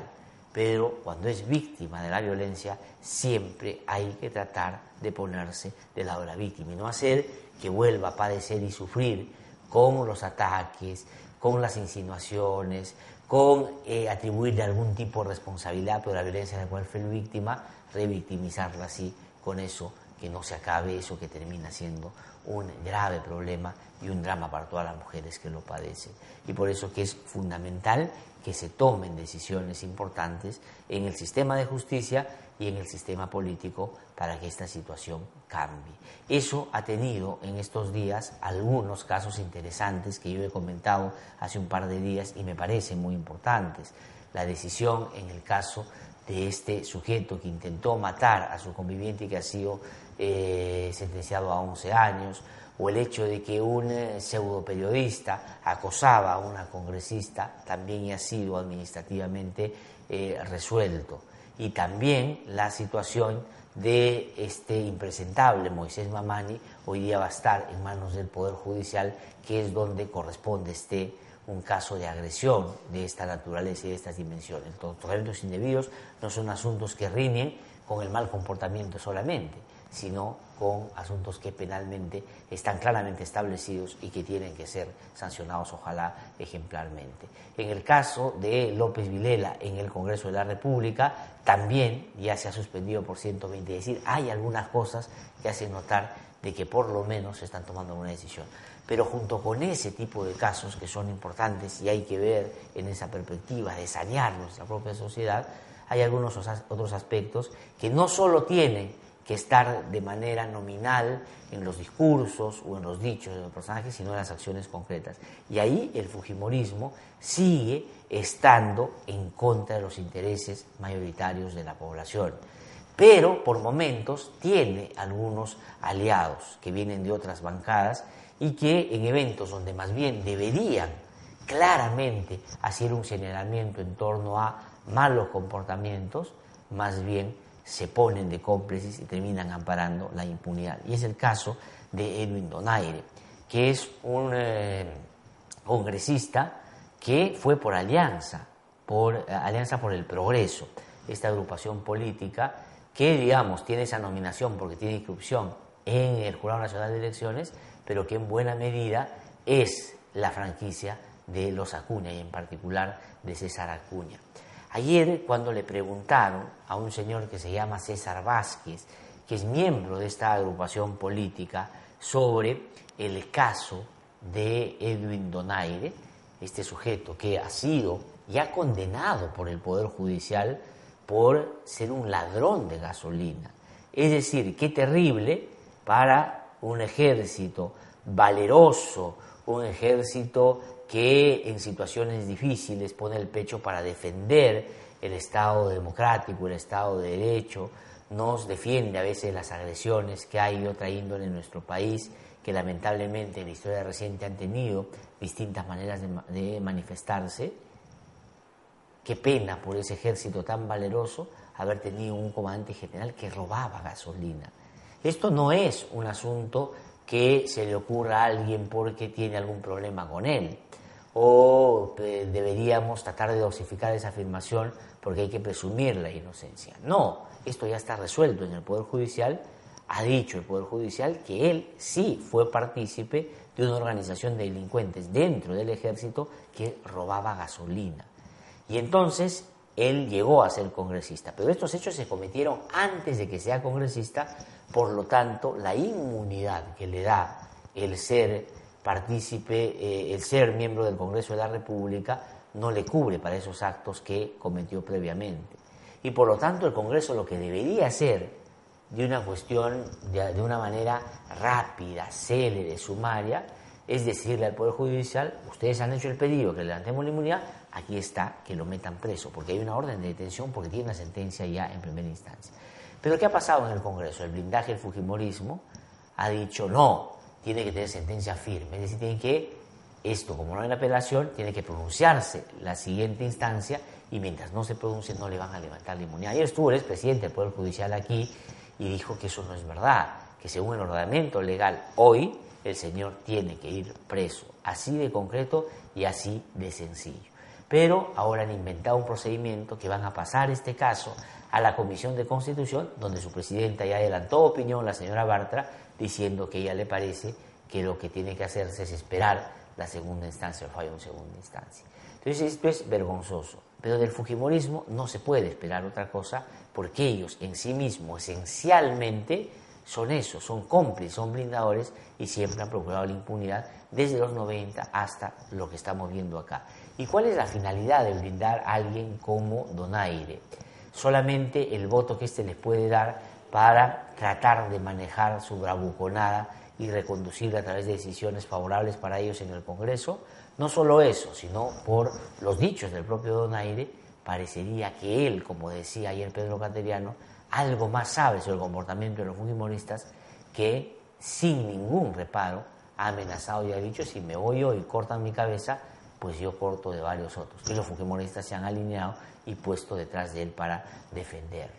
pero 0.53 0.99
cuando 1.03 1.27
es 1.27 1.45
víctima 1.47 2.01
de 2.01 2.09
la 2.09 2.21
violencia 2.21 2.77
siempre 3.01 3.81
hay 3.85 4.15
que 4.21 4.29
tratar 4.29 4.79
de 5.01 5.11
ponerse 5.11 5.73
del 5.93 6.07
lado 6.07 6.21
de 6.21 6.27
la 6.27 6.35
víctima 6.37 6.71
y 6.71 6.75
no 6.75 6.87
hacer 6.87 7.25
que 7.61 7.69
vuelva 7.69 8.09
a 8.09 8.15
padecer 8.15 8.63
y 8.63 8.71
sufrir 8.71 9.33
con 9.67 10.07
los 10.07 10.23
ataques, 10.23 11.05
con 11.39 11.61
las 11.61 11.75
insinuaciones, 11.75 12.95
con 13.27 13.69
eh, 13.85 14.07
atribuirle 14.09 14.63
algún 14.63 14.95
tipo 14.95 15.23
de 15.23 15.31
responsabilidad 15.31 16.01
por 16.01 16.13
la 16.13 16.23
violencia 16.23 16.57
de 16.57 16.63
la 16.63 16.69
cual 16.69 16.85
fue 16.85 17.03
víctima, 17.03 17.61
revictimizarla 17.93 18.85
así 18.85 19.13
con 19.43 19.59
eso 19.59 19.91
que 20.23 20.29
no 20.29 20.41
se 20.41 20.55
acabe 20.55 20.97
eso 20.97 21.19
que 21.19 21.27
termina 21.27 21.69
siendo 21.69 22.13
un 22.45 22.71
grave 22.85 23.19
problema 23.19 23.75
y 24.01 24.07
un 24.07 24.23
drama 24.23 24.49
para 24.49 24.69
todas 24.69 24.85
las 24.85 24.95
mujeres 24.95 25.37
que 25.37 25.49
lo 25.49 25.59
padecen. 25.59 26.13
Y 26.47 26.53
por 26.53 26.69
eso 26.69 26.93
que 26.93 27.01
es 27.01 27.13
fundamental 27.13 28.09
que 28.41 28.53
se 28.53 28.69
tomen 28.69 29.17
decisiones 29.17 29.83
importantes 29.83 30.61
en 30.87 31.03
el 31.03 31.13
sistema 31.13 31.57
de 31.57 31.65
justicia 31.65 32.25
y 32.57 32.69
en 32.69 32.77
el 32.77 32.87
sistema 32.87 33.29
político 33.29 33.95
para 34.15 34.39
que 34.39 34.47
esta 34.47 34.65
situación 34.65 35.27
cambie. 35.49 35.91
Eso 36.29 36.69
ha 36.71 36.85
tenido 36.85 37.39
en 37.41 37.57
estos 37.57 37.91
días 37.91 38.31
algunos 38.39 39.03
casos 39.03 39.39
interesantes 39.39 40.19
que 40.19 40.31
yo 40.31 40.41
he 40.41 40.49
comentado 40.49 41.11
hace 41.41 41.59
un 41.59 41.67
par 41.67 41.89
de 41.89 41.99
días 41.99 42.31
y 42.37 42.45
me 42.45 42.55
parecen 42.55 43.01
muy 43.01 43.13
importantes. 43.13 43.91
La 44.31 44.45
decisión 44.45 45.09
en 45.15 45.29
el 45.31 45.43
caso 45.43 45.85
de 46.27 46.47
este 46.47 46.83
sujeto 46.83 47.39
que 47.39 47.47
intentó 47.47 47.97
matar 47.97 48.43
a 48.43 48.59
su 48.59 48.73
conviviente 48.73 49.25
y 49.25 49.27
que 49.27 49.37
ha 49.37 49.41
sido 49.41 49.79
eh, 50.17 50.91
sentenciado 50.93 51.51
a 51.51 51.59
11 51.59 51.91
años, 51.91 52.41
o 52.77 52.89
el 52.89 52.97
hecho 52.97 53.25
de 53.25 53.41
que 53.41 53.61
un 53.61 53.91
eh, 53.91 54.19
pseudo 54.19 54.63
periodista 54.63 55.59
acosaba 55.63 56.33
a 56.33 56.39
una 56.39 56.65
congresista 56.69 57.53
también 57.65 58.11
ha 58.11 58.17
sido 58.17 58.57
administrativamente 58.57 59.73
eh, 60.09 60.39
resuelto. 60.49 61.21
Y 61.57 61.69
también 61.69 62.43
la 62.47 62.71
situación 62.71 63.43
de 63.75 64.33
este 64.37 64.79
impresentable 64.79 65.69
Moisés 65.69 66.09
Mamani 66.09 66.59
hoy 66.85 67.01
día 67.01 67.19
va 67.19 67.25
a 67.25 67.29
estar 67.29 67.69
en 67.71 67.83
manos 67.83 68.13
del 68.13 68.27
Poder 68.27 68.53
Judicial, 68.53 69.15
que 69.45 69.61
es 69.61 69.73
donde 69.73 70.09
corresponde 70.09 70.71
este 70.71 71.13
un 71.47 71.61
caso 71.61 71.95
de 71.97 72.07
agresión 72.07 72.73
de 72.91 73.05
esta 73.05 73.25
naturaleza 73.25 73.87
y 73.87 73.89
de 73.89 73.95
estas 73.95 74.17
dimensiones. 74.17 74.69
Los 74.81 74.97
tratamientos 74.97 75.43
indebidos 75.43 75.89
no 76.21 76.29
son 76.29 76.49
asuntos 76.49 76.95
que 76.95 77.09
riñen 77.09 77.57
con 77.87 78.01
el 78.01 78.09
mal 78.09 78.29
comportamiento 78.29 78.97
solamente, 78.97 79.57
sino 79.91 80.37
con 80.57 80.89
asuntos 80.95 81.37
que 81.39 81.51
penalmente 81.51 82.23
están 82.49 82.77
claramente 82.77 83.23
establecidos 83.23 83.97
y 84.01 84.09
que 84.09 84.23
tienen 84.23 84.55
que 84.55 84.65
ser 84.65 84.87
sancionados, 85.13 85.73
ojalá 85.73 86.15
ejemplarmente. 86.39 87.27
En 87.57 87.69
el 87.69 87.83
caso 87.83 88.35
de 88.39 88.71
López 88.71 89.09
Vilela 89.09 89.57
en 89.59 89.77
el 89.77 89.91
Congreso 89.91 90.29
de 90.29 90.35
la 90.35 90.43
República, 90.43 91.13
también 91.43 92.11
ya 92.17 92.37
se 92.37 92.47
ha 92.47 92.51
suspendido 92.51 93.03
por 93.03 93.17
120, 93.17 93.77
es 93.77 93.85
decir, 93.85 94.01
hay 94.05 94.29
algunas 94.29 94.69
cosas 94.69 95.09
que 95.41 95.49
hacen 95.49 95.71
notar 95.71 96.15
de 96.41 96.53
que 96.53 96.65
por 96.65 96.89
lo 96.89 97.03
menos 97.03 97.37
se 97.37 97.45
están 97.45 97.63
tomando 97.63 97.95
una 97.95 98.09
decisión. 98.09 98.45
Pero 98.85 99.05
junto 99.05 99.41
con 99.41 99.63
ese 99.63 99.91
tipo 99.91 100.25
de 100.25 100.33
casos 100.33 100.75
que 100.75 100.87
son 100.87 101.09
importantes 101.09 101.81
y 101.81 101.89
hay 101.89 102.01
que 102.01 102.17
ver 102.17 102.53
en 102.75 102.87
esa 102.87 103.09
perspectiva 103.09 103.73
de 103.75 103.87
sanear 103.87 104.33
nuestra 104.33 104.65
propia 104.65 104.93
sociedad, 104.93 105.47
hay 105.89 106.01
algunos 106.01 106.35
otros 106.37 106.93
aspectos 106.93 107.51
que 107.79 107.89
no 107.89 108.07
solo 108.07 108.43
tienen 108.43 108.93
que 109.25 109.35
estar 109.35 109.89
de 109.89 110.01
manera 110.01 110.47
nominal 110.47 111.23
en 111.51 111.63
los 111.63 111.77
discursos 111.77 112.61
o 112.67 112.77
en 112.77 112.83
los 112.83 113.01
dichos 113.01 113.33
de 113.33 113.41
los 113.41 113.51
personajes, 113.51 113.95
sino 113.95 114.09
en 114.09 114.17
las 114.17 114.31
acciones 114.31 114.67
concretas. 114.67 115.17
Y 115.49 115.59
ahí 115.59 115.91
el 115.93 116.07
Fujimorismo 116.07 116.93
sigue 117.19 117.87
estando 118.09 118.95
en 119.07 119.29
contra 119.29 119.77
de 119.77 119.81
los 119.81 119.97
intereses 119.97 120.65
mayoritarios 120.79 121.55
de 121.55 121.63
la 121.63 121.75
población. 121.75 122.33
Pero 122.95 123.43
por 123.43 123.59
momentos 123.59 124.31
tiene 124.41 124.91
algunos 124.97 125.57
aliados 125.81 126.59
que 126.61 126.71
vienen 126.71 127.03
de 127.03 127.11
otras 127.11 127.41
bancadas 127.41 128.03
y 128.39 128.51
que 128.51 128.95
en 128.95 129.05
eventos 129.05 129.49
donde 129.49 129.73
más 129.73 129.93
bien 129.93 130.23
deberían 130.23 130.89
claramente 131.45 132.39
hacer 132.61 132.93
un 132.93 133.03
señalamiento 133.03 133.81
en 133.81 133.95
torno 133.95 134.39
a 134.39 134.59
malos 134.87 135.29
comportamientos, 135.29 136.33
más 136.71 137.03
bien 137.03 137.35
se 137.63 137.87
ponen 137.87 138.29
de 138.29 138.41
cómplices 138.41 138.99
y 138.99 139.05
terminan 139.05 139.51
amparando 139.51 140.11
la 140.15 140.25
impunidad. 140.25 140.79
Y 140.85 140.93
es 140.93 141.03
el 141.03 141.15
caso 141.15 141.57
de 141.91 142.23
Edwin 142.23 142.49
Donaire, 142.49 143.03
que 143.47 143.69
es 143.69 143.89
un 144.03 144.31
eh, 144.33 144.91
congresista 145.65 146.61
que 146.99 147.35
fue 147.39 147.57
por 147.57 147.73
Alianza, 147.73 148.45
por 148.85 149.15
eh, 149.15 149.33
Alianza 149.33 149.79
por 149.79 149.93
el 149.93 150.05
Progreso, 150.05 150.67
esta 151.07 151.29
agrupación 151.29 151.81
política 151.83 152.55
que, 152.93 153.17
digamos, 153.17 153.65
tiene 153.65 153.83
esa 153.83 153.99
nominación 153.99 154.57
porque 154.57 154.75
tiene 154.75 154.95
inscripción 154.95 155.53
en 155.85 156.17
el 156.17 156.35
Jurado 156.35 156.61
Nacional 156.61 156.91
de 156.91 156.97
Elecciones, 156.97 157.53
pero 157.85 158.07
que 158.07 158.15
en 158.15 158.27
buena 158.27 158.55
medida 158.55 159.09
es 159.45 159.95
la 160.13 160.31
franquicia 160.31 160.97
de 161.27 161.51
los 161.51 161.73
Acuña 161.73 162.11
y 162.11 162.19
en 162.19 162.29
particular 162.29 162.99
de 163.23 163.35
César 163.35 163.69
Acuña. 163.69 164.19
Ayer 164.71 165.23
cuando 165.25 165.51
le 165.51 165.63
preguntaron 165.63 166.45
a 166.67 166.75
un 166.75 166.91
señor 166.91 167.29
que 167.29 167.39
se 167.39 167.51
llama 167.51 167.79
César 167.79 168.23
Vázquez, 168.23 168.85
que 169.27 169.35
es 169.35 169.43
miembro 169.43 169.99
de 169.99 170.07
esta 170.07 170.33
agrupación 170.33 170.97
política, 170.97 171.69
sobre 171.99 172.63
el 172.97 173.29
caso 173.31 173.85
de 174.33 174.77
Edwin 174.79 175.31
Donaire, 175.31 175.93
este 176.41 176.63
sujeto 176.63 177.17
que 177.17 177.39
ha 177.39 177.49
sido 177.49 178.01
ya 178.27 178.51
condenado 178.51 179.33
por 179.33 179.47
el 179.47 179.59
Poder 179.59 179.87
Judicial 179.87 180.59
por 181.05 181.61
ser 181.65 181.91
un 181.91 182.09
ladrón 182.09 182.67
de 182.67 182.79
gasolina. 182.79 183.51
Es 183.91 184.11
decir, 184.11 184.55
qué 184.57 184.69
terrible 184.69 185.49
para 185.85 186.42
un 186.63 186.81
ejército 186.81 187.73
valeroso, 188.05 189.17
un 189.45 189.65
ejército 189.65 190.61
que 190.87 191.49
en 191.49 191.59
situaciones 191.59 192.27
difíciles 192.27 192.93
pone 192.93 193.17
el 193.17 193.27
pecho 193.27 193.59
para 193.61 193.81
defender 193.81 194.67
el 195.01 195.13
Estado 195.13 195.69
democrático, 195.69 196.47
el 196.47 196.53
Estado 196.53 196.99
de 196.99 197.17
Derecho, 197.17 197.69
nos 198.11 198.47
defiende 198.47 198.99
a 198.99 199.01
veces 199.01 199.33
las 199.33 199.51
agresiones 199.51 200.25
que 200.25 200.39
hay 200.39 200.61
de 200.61 200.69
otra 200.69 200.89
índole 200.89 201.25
en 201.25 201.33
nuestro 201.33 201.61
país, 201.61 202.11
que 202.41 202.53
lamentablemente 202.53 203.41
en 203.41 203.47
la 203.47 203.53
historia 203.53 203.83
reciente 203.83 204.25
han 204.25 204.37
tenido 204.37 204.87
distintas 205.19 205.67
maneras 205.67 206.01
de, 206.29 206.59
manifestarse. 206.61 207.53
Qué 209.03 209.15
pena 209.15 209.61
por 209.61 209.75
ese 209.75 209.95
ejército 209.95 210.43
tan 210.43 210.67
valeroso 210.67 211.27
haber 211.55 211.81
tenido 211.81 212.15
un 212.15 212.31
comandante 212.31 212.73
general 212.73 213.13
que 213.13 213.29
robaba 213.29 213.81
gasolina 213.81 214.49
esto 215.03 215.31
no 215.31 215.51
es 215.51 215.87
un 215.91 216.05
asunto 216.05 216.73
que 217.05 217.45
se 217.47 217.65
le 217.65 217.75
ocurra 217.75 218.21
a 218.21 218.25
alguien 218.25 218.67
porque 218.69 219.09
tiene 219.09 219.37
algún 219.37 219.61
problema 219.61 220.07
con 220.07 220.25
él. 220.25 220.57
O 221.15 221.93
eh, 221.99 222.27
deberíamos 222.31 223.03
tratar 223.03 223.31
de 223.31 223.39
dosificar 223.39 223.93
esa 223.93 224.09
afirmación 224.09 224.73
porque 225.01 225.21
hay 225.21 225.29
que 225.29 225.39
presumir 225.39 225.97
la 225.97 226.09
inocencia. 226.09 226.75
No, 226.83 227.25
esto 227.45 227.67
ya 227.67 227.77
está 227.77 227.95
resuelto 227.97 228.45
en 228.45 228.53
el 228.53 228.61
Poder 228.61 228.85
Judicial. 228.85 229.41
Ha 229.89 230.03
dicho 230.03 230.37
el 230.37 230.43
Poder 230.43 230.65
Judicial 230.65 231.19
que 231.19 231.51
él 231.51 231.73
sí 231.77 232.23
fue 232.31 232.49
partícipe 232.49 233.29
de 233.55 233.67
una 233.67 233.75
organización 233.75 234.37
de 234.37 234.45
delincuentes 234.45 235.11
dentro 235.13 235.53
del 235.53 235.69
ejército 235.69 236.29
que 236.55 236.79
robaba 236.85 237.35
gasolina. 237.35 238.05
Y 238.69 238.77
entonces 238.77 239.45
él 239.75 240.09
llegó 240.09 240.43
a 240.43 240.49
ser 240.49 240.71
congresista, 240.71 241.33
pero 241.35 241.49
estos 241.49 241.73
hechos 241.73 241.95
se 241.95 242.07
cometieron 242.07 242.61
antes 242.73 243.17
de 243.17 243.27
que 243.27 243.39
sea 243.39 243.61
congresista 243.61 244.37
por 244.73 244.89
lo 244.89 245.03
tanto, 245.03 245.55
la 245.55 245.75
inmunidad 245.75 246.73
que 246.75 246.87
le 246.87 247.03
da 247.03 247.47
el 247.75 247.95
ser 247.95 248.47
partícipe, 248.83 249.55
eh, 249.55 250.13
el 250.13 250.21
ser 250.21 250.53
miembro 250.53 250.83
del 250.83 250.97
Congreso 250.97 251.33
de 251.33 251.39
la 251.39 251.47
República, 251.47 252.23
no 252.55 252.71
le 252.71 252.83
cubre 252.83 253.19
para 253.19 253.35
esos 253.35 253.61
actos 253.61 254.01
que 254.01 254.35
cometió 254.39 254.83
previamente. 254.83 255.55
Y 256.01 256.09
por 256.09 256.27
lo 256.27 256.37
tanto, 256.37 256.65
el 256.65 256.73
Congreso 256.73 257.13
lo 257.13 257.25
que 257.25 257.37
debería 257.37 257.85
hacer 257.85 258.31
de 258.89 259.05
una 259.05 259.23
cuestión, 259.23 259.85
de, 260.11 260.41
una 260.41 260.57
manera 260.57 261.01
rápida, 261.39 262.11
célere, 262.11 262.77
sumaria, 262.77 263.45
es 263.87 264.05
decirle 264.05 264.47
al 264.47 264.55
Poder 264.55 264.73
Judicial, 264.73 265.39
ustedes 265.49 265.81
han 265.81 265.93
hecho 265.93 266.09
el 266.09 266.17
pedido 266.17 266.53
que 266.53 266.61
le 266.61 266.69
levantemos 266.69 267.03
la 267.03 267.11
inmunidad, 267.11 267.43
aquí 267.71 267.97
está, 267.97 268.37
que 268.45 268.55
lo 268.55 268.65
metan 268.65 268.95
preso, 268.95 269.29
porque 269.29 269.51
hay 269.51 269.59
una 269.59 269.75
orden 269.75 270.01
de 270.01 270.09
detención, 270.09 270.51
porque 270.51 270.69
tiene 270.69 270.85
una 270.85 270.93
sentencia 270.93 271.45
ya 271.45 271.71
en 271.71 271.79
primera 271.79 272.07
instancia. 272.07 272.53
Pero 273.03 273.19
¿qué 273.19 273.25
ha 273.25 273.31
pasado 273.31 273.67
en 273.67 273.73
el 273.73 273.81
Congreso? 273.81 274.23
El 274.23 274.31
blindaje 274.31 274.71
del 274.71 274.79
Fujimorismo 274.79 275.59
ha 276.15 276.29
dicho 276.29 276.69
no, 276.69 277.17
tiene 277.43 277.65
que 277.65 277.73
tener 277.73 277.89
sentencia 277.89 278.33
firme, 278.33 278.77
es 278.77 278.81
decir, 278.83 278.97
tiene 278.97 279.19
que, 279.19 279.57
esto 280.05 280.37
como 280.37 280.55
no 280.55 280.61
hay 280.61 280.71
apelación, 280.71 281.31
tiene 281.35 281.51
que 281.51 281.63
pronunciarse 281.63 282.45
la 282.61 282.75
siguiente 282.75 283.25
instancia 283.25 283.81
y 284.09 284.21
mientras 284.21 284.53
no 284.53 284.63
se 284.63 284.75
pronuncie 284.75 285.15
no 285.15 285.27
le 285.27 285.37
van 285.37 285.53
a 285.53 285.59
levantar 285.59 285.97
la 285.97 286.03
inmunidad. 286.03 286.31
Ayer 286.31 286.45
estuvo 286.45 286.71
el 286.71 286.77
expresidente 286.77 287.23
del 287.23 287.33
Poder 287.33 287.51
Judicial 287.51 287.91
aquí 287.91 288.33
y 288.79 288.87
dijo 288.87 289.19
que 289.19 289.27
eso 289.27 289.43
no 289.43 289.53
es 289.53 289.67
verdad, 289.67 290.07
que 290.41 290.47
según 290.47 290.75
el 290.75 290.81
ordenamiento 290.81 291.41
legal 291.41 291.83
hoy 291.97 292.39
el 292.63 292.75
señor 292.77 293.15
tiene 293.25 293.57
que 293.57 293.69
ir 293.69 293.93
preso, 294.07 294.45
así 294.63 294.97
de 294.97 295.11
concreto 295.11 295.67
y 295.93 296.05
así 296.05 296.41
de 296.53 296.71
sencillo. 296.71 297.33
Pero 297.67 298.13
ahora 298.15 298.43
han 298.43 298.51
inventado 298.51 298.95
un 298.95 299.05
procedimiento 299.05 299.77
que 299.77 299.89
van 299.89 300.05
a 300.05 300.13
pasar 300.13 300.49
este 300.51 300.73
caso 300.73 301.13
a 301.53 301.61
la 301.61 301.75
Comisión 301.75 302.15
de 302.15 302.25
Constitución, 302.25 302.89
donde 302.99 303.21
su 303.21 303.31
presidenta 303.31 303.85
ya 303.85 303.97
adelantó 303.97 304.41
opinión, 304.41 304.83
la 304.83 304.93
señora 304.95 305.23
Bartra, 305.23 305.69
diciendo 305.99 306.49
que 306.49 306.57
ella 306.57 306.73
le 306.73 306.87
parece 306.87 307.35
que 307.69 307.83
lo 307.83 307.99
que 307.99 308.09
tiene 308.09 308.35
que 308.35 308.43
hacerse 308.43 308.81
es 308.81 308.91
esperar 308.91 309.51
la 309.77 309.85
segunda 309.85 310.25
instancia, 310.25 310.65
o 310.65 310.71
fallo 310.71 310.93
en 310.93 310.99
segunda 310.99 311.37
instancia. 311.37 311.85
Entonces 312.15 312.53
esto 312.53 312.69
es 312.69 312.89
vergonzoso, 312.89 313.59
pero 313.79 313.99
del 313.99 314.09
Fujimorismo 314.09 314.85
no 314.87 315.05
se 315.05 315.19
puede 315.19 315.47
esperar 315.49 315.85
otra 315.85 316.09
cosa 316.09 316.43
porque 316.73 317.05
ellos 317.05 317.37
en 317.39 317.55
sí 317.55 317.75
mismos 317.75 318.27
esencialmente 318.27 319.51
son 319.85 320.09
eso, 320.09 320.41
son 320.41 320.63
cómplices, 320.63 321.13
son 321.13 321.33
blindadores 321.33 321.93
y 322.17 322.25
siempre 322.25 322.63
han 322.63 322.69
procurado 322.71 323.05
la 323.05 323.11
impunidad 323.11 323.67
desde 323.91 324.17
los 324.17 324.33
90 324.33 324.89
hasta 324.91 325.35
lo 325.51 325.69
que 325.69 325.75
estamos 325.75 326.11
viendo 326.11 326.39
acá. 326.39 326.65
¿Y 326.97 327.05
cuál 327.05 327.25
es 327.25 327.35
la 327.35 327.45
finalidad 327.45 328.05
de 328.05 328.13
blindar 328.13 328.63
a 328.65 328.73
alguien 328.73 329.19
como 329.19 329.67
Donaire? 329.73 330.39
Solamente 330.93 331.75
el 331.75 331.87
voto 331.87 332.17
que 332.17 332.25
éste 332.25 332.43
les 332.43 332.55
puede 332.55 332.87
dar 332.87 333.19
para 333.51 334.11
tratar 334.17 334.69
de 334.69 334.79
manejar 334.79 335.41
su 335.41 335.59
bravuconada 335.59 336.49
y 336.79 336.89
reconducirla 336.89 337.59
a 337.59 337.63
través 337.63 337.85
de 337.85 337.93
decisiones 337.93 338.45
favorables 338.45 338.95
para 338.95 339.19
ellos 339.19 339.41
en 339.41 339.51
el 339.51 339.63
Congreso. 339.63 340.21
No 340.57 340.69
solo 340.69 341.01
eso, 341.01 341.33
sino 341.35 341.69
por 341.85 342.11
los 342.41 342.57
dichos 342.57 342.91
del 342.91 343.03
propio 343.03 343.33
Donaire, 343.33 343.89
parecería 344.23 344.95
que 344.97 345.27
él, 345.27 345.43
como 345.43 345.69
decía 345.69 346.09
ayer 346.09 346.31
Pedro 346.31 346.57
Cateriano, 346.57 347.15
algo 347.51 347.89
más 347.89 348.09
sabe 348.09 348.39
sobre 348.39 348.55
el 348.55 348.59
comportamiento 348.61 349.21
de 349.21 349.27
los 349.27 349.37
fujimoristas 349.37 350.07
que 350.53 350.97
sin 351.19 351.67
ningún 351.67 352.13
reparo 352.13 352.63
ha 352.97 353.07
amenazado 353.07 353.67
y 353.67 353.73
ha 353.73 353.77
dicho 353.77 354.03
si 354.03 354.21
me 354.21 354.35
voy 354.35 354.59
yo 354.59 354.73
y 354.73 354.81
cortan 354.81 355.23
mi 355.23 355.31
cabeza, 355.31 355.79
pues 356.23 356.39
yo 356.39 356.57
corto 356.57 356.91
de 356.91 357.01
varios 357.01 357.37
otros. 357.37 357.61
Y 357.69 357.73
los 357.73 357.85
fujimoristas 357.85 358.45
se 358.45 358.55
han 358.55 358.63
alineado 358.63 359.15
y 359.45 359.55
puesto 359.55 359.93
detrás 359.93 360.33
de 360.33 360.43
él 360.43 360.49
para 360.51 360.85
defenderlo. 361.11 361.75